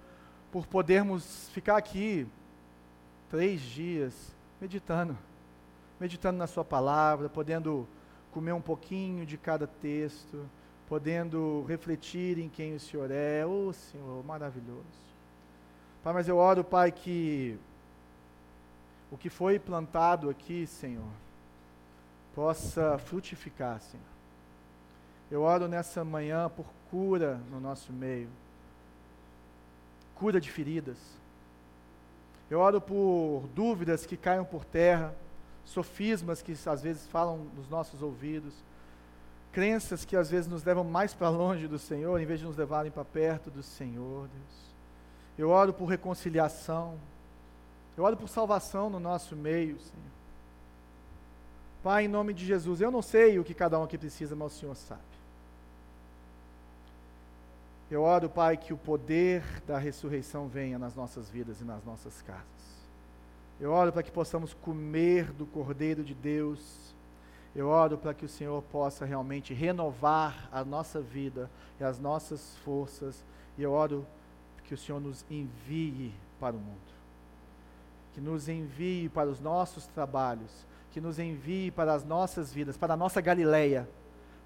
por 0.52 0.66
podermos 0.66 1.48
ficar 1.48 1.78
aqui 1.78 2.26
três 3.30 3.60
dias 3.60 4.14
meditando, 4.60 5.16
meditando 5.98 6.38
na 6.38 6.46
Sua 6.46 6.62
palavra, 6.62 7.28
podendo 7.30 7.88
comer 8.30 8.52
um 8.52 8.60
pouquinho 8.60 9.24
de 9.24 9.38
cada 9.38 9.66
texto, 9.66 10.46
podendo 10.86 11.64
refletir 11.66 12.38
em 12.38 12.50
quem 12.50 12.74
o 12.74 12.80
Senhor 12.80 13.10
é. 13.10 13.46
Oh, 13.46 13.72
Senhor, 13.72 14.22
maravilhoso. 14.24 14.84
Pai, 16.04 16.12
mas 16.12 16.28
eu 16.28 16.36
oro, 16.36 16.62
Pai, 16.62 16.92
que 16.92 17.58
o 19.10 19.16
que 19.16 19.30
foi 19.30 19.58
plantado 19.58 20.28
aqui, 20.28 20.66
Senhor, 20.66 21.08
possa 22.34 22.98
frutificar, 22.98 23.80
Senhor. 23.80 24.11
Eu 25.32 25.44
oro 25.44 25.66
nessa 25.66 26.04
manhã 26.04 26.50
por 26.50 26.66
cura 26.90 27.40
no 27.50 27.58
nosso 27.58 27.90
meio, 27.90 28.28
cura 30.14 30.38
de 30.38 30.50
feridas. 30.50 30.98
Eu 32.50 32.60
oro 32.60 32.82
por 32.82 33.48
dúvidas 33.54 34.04
que 34.04 34.14
caiam 34.14 34.44
por 34.44 34.62
terra, 34.62 35.14
sofismas 35.64 36.42
que 36.42 36.54
às 36.66 36.82
vezes 36.82 37.06
falam 37.06 37.46
nos 37.56 37.66
nossos 37.70 38.02
ouvidos, 38.02 38.52
crenças 39.52 40.04
que 40.04 40.18
às 40.18 40.28
vezes 40.28 40.46
nos 40.46 40.64
levam 40.64 40.84
mais 40.84 41.14
para 41.14 41.30
longe 41.30 41.66
do 41.66 41.78
Senhor, 41.78 42.20
em 42.20 42.26
vez 42.26 42.40
de 42.40 42.44
nos 42.44 42.58
levarem 42.58 42.92
para 42.92 43.02
perto 43.02 43.50
do 43.50 43.62
Senhor, 43.62 44.28
Deus. 44.28 44.74
Eu 45.38 45.48
oro 45.48 45.72
por 45.72 45.86
reconciliação, 45.86 46.98
eu 47.96 48.04
oro 48.04 48.18
por 48.18 48.28
salvação 48.28 48.90
no 48.90 49.00
nosso 49.00 49.34
meio, 49.34 49.80
Senhor. 49.80 50.12
Pai, 51.82 52.04
em 52.04 52.08
nome 52.08 52.34
de 52.34 52.44
Jesus, 52.44 52.82
eu 52.82 52.90
não 52.90 53.00
sei 53.00 53.38
o 53.38 53.44
que 53.44 53.54
cada 53.54 53.78
um 53.78 53.84
aqui 53.84 53.96
precisa, 53.96 54.36
mas 54.36 54.54
o 54.54 54.58
Senhor 54.58 54.76
sabe. 54.76 55.11
Eu 57.92 58.04
oro, 58.04 58.26
Pai, 58.26 58.56
que 58.56 58.72
o 58.72 58.78
poder 58.78 59.44
da 59.66 59.76
ressurreição 59.76 60.48
venha 60.48 60.78
nas 60.78 60.96
nossas 60.96 61.28
vidas 61.28 61.60
e 61.60 61.64
nas 61.64 61.84
nossas 61.84 62.22
casas. 62.22 62.46
Eu 63.60 63.70
oro 63.70 63.92
para 63.92 64.02
que 64.02 64.10
possamos 64.10 64.54
comer 64.54 65.30
do 65.30 65.44
Cordeiro 65.44 66.02
de 66.02 66.14
Deus. 66.14 66.94
Eu 67.54 67.68
oro 67.68 67.98
para 67.98 68.14
que 68.14 68.24
o 68.24 68.28
Senhor 68.30 68.62
possa 68.72 69.04
realmente 69.04 69.52
renovar 69.52 70.48
a 70.50 70.64
nossa 70.64 71.02
vida 71.02 71.50
e 71.78 71.84
as 71.84 71.98
nossas 71.98 72.56
forças. 72.64 73.22
E 73.58 73.62
eu 73.62 73.72
oro 73.72 74.06
que 74.64 74.72
o 74.72 74.78
Senhor 74.78 74.98
nos 74.98 75.22
envie 75.30 76.14
para 76.40 76.56
o 76.56 76.58
mundo. 76.58 76.92
Que 78.14 78.22
nos 78.22 78.48
envie 78.48 79.10
para 79.10 79.28
os 79.28 79.38
nossos 79.38 79.86
trabalhos. 79.86 80.66
Que 80.92 81.00
nos 81.00 81.18
envie 81.18 81.70
para 81.70 81.92
as 81.92 82.06
nossas 82.06 82.54
vidas, 82.54 82.78
para 82.78 82.94
a 82.94 82.96
nossa 82.96 83.20
Galileia 83.20 83.86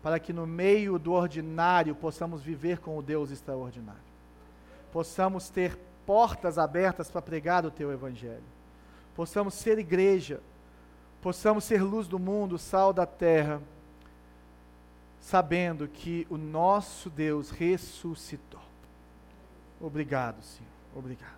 para 0.06 0.20
que 0.20 0.32
no 0.32 0.46
meio 0.46 1.00
do 1.00 1.10
ordinário 1.10 1.92
possamos 1.92 2.40
viver 2.40 2.78
com 2.78 2.96
o 2.96 3.02
Deus 3.02 3.32
extraordinário. 3.32 4.00
Possamos 4.92 5.48
ter 5.48 5.76
portas 6.06 6.58
abertas 6.58 7.10
para 7.10 7.20
pregar 7.20 7.66
o 7.66 7.72
teu 7.72 7.90
evangelho. 7.90 8.44
Possamos 9.16 9.54
ser 9.54 9.80
igreja, 9.80 10.40
possamos 11.20 11.64
ser 11.64 11.82
luz 11.82 12.06
do 12.06 12.20
mundo, 12.20 12.56
sal 12.56 12.92
da 12.92 13.04
terra, 13.04 13.60
sabendo 15.20 15.88
que 15.88 16.24
o 16.30 16.36
nosso 16.36 17.10
Deus 17.10 17.50
ressuscitou. 17.50 18.62
Obrigado, 19.80 20.40
Senhor. 20.40 20.70
Obrigado. 20.94 21.36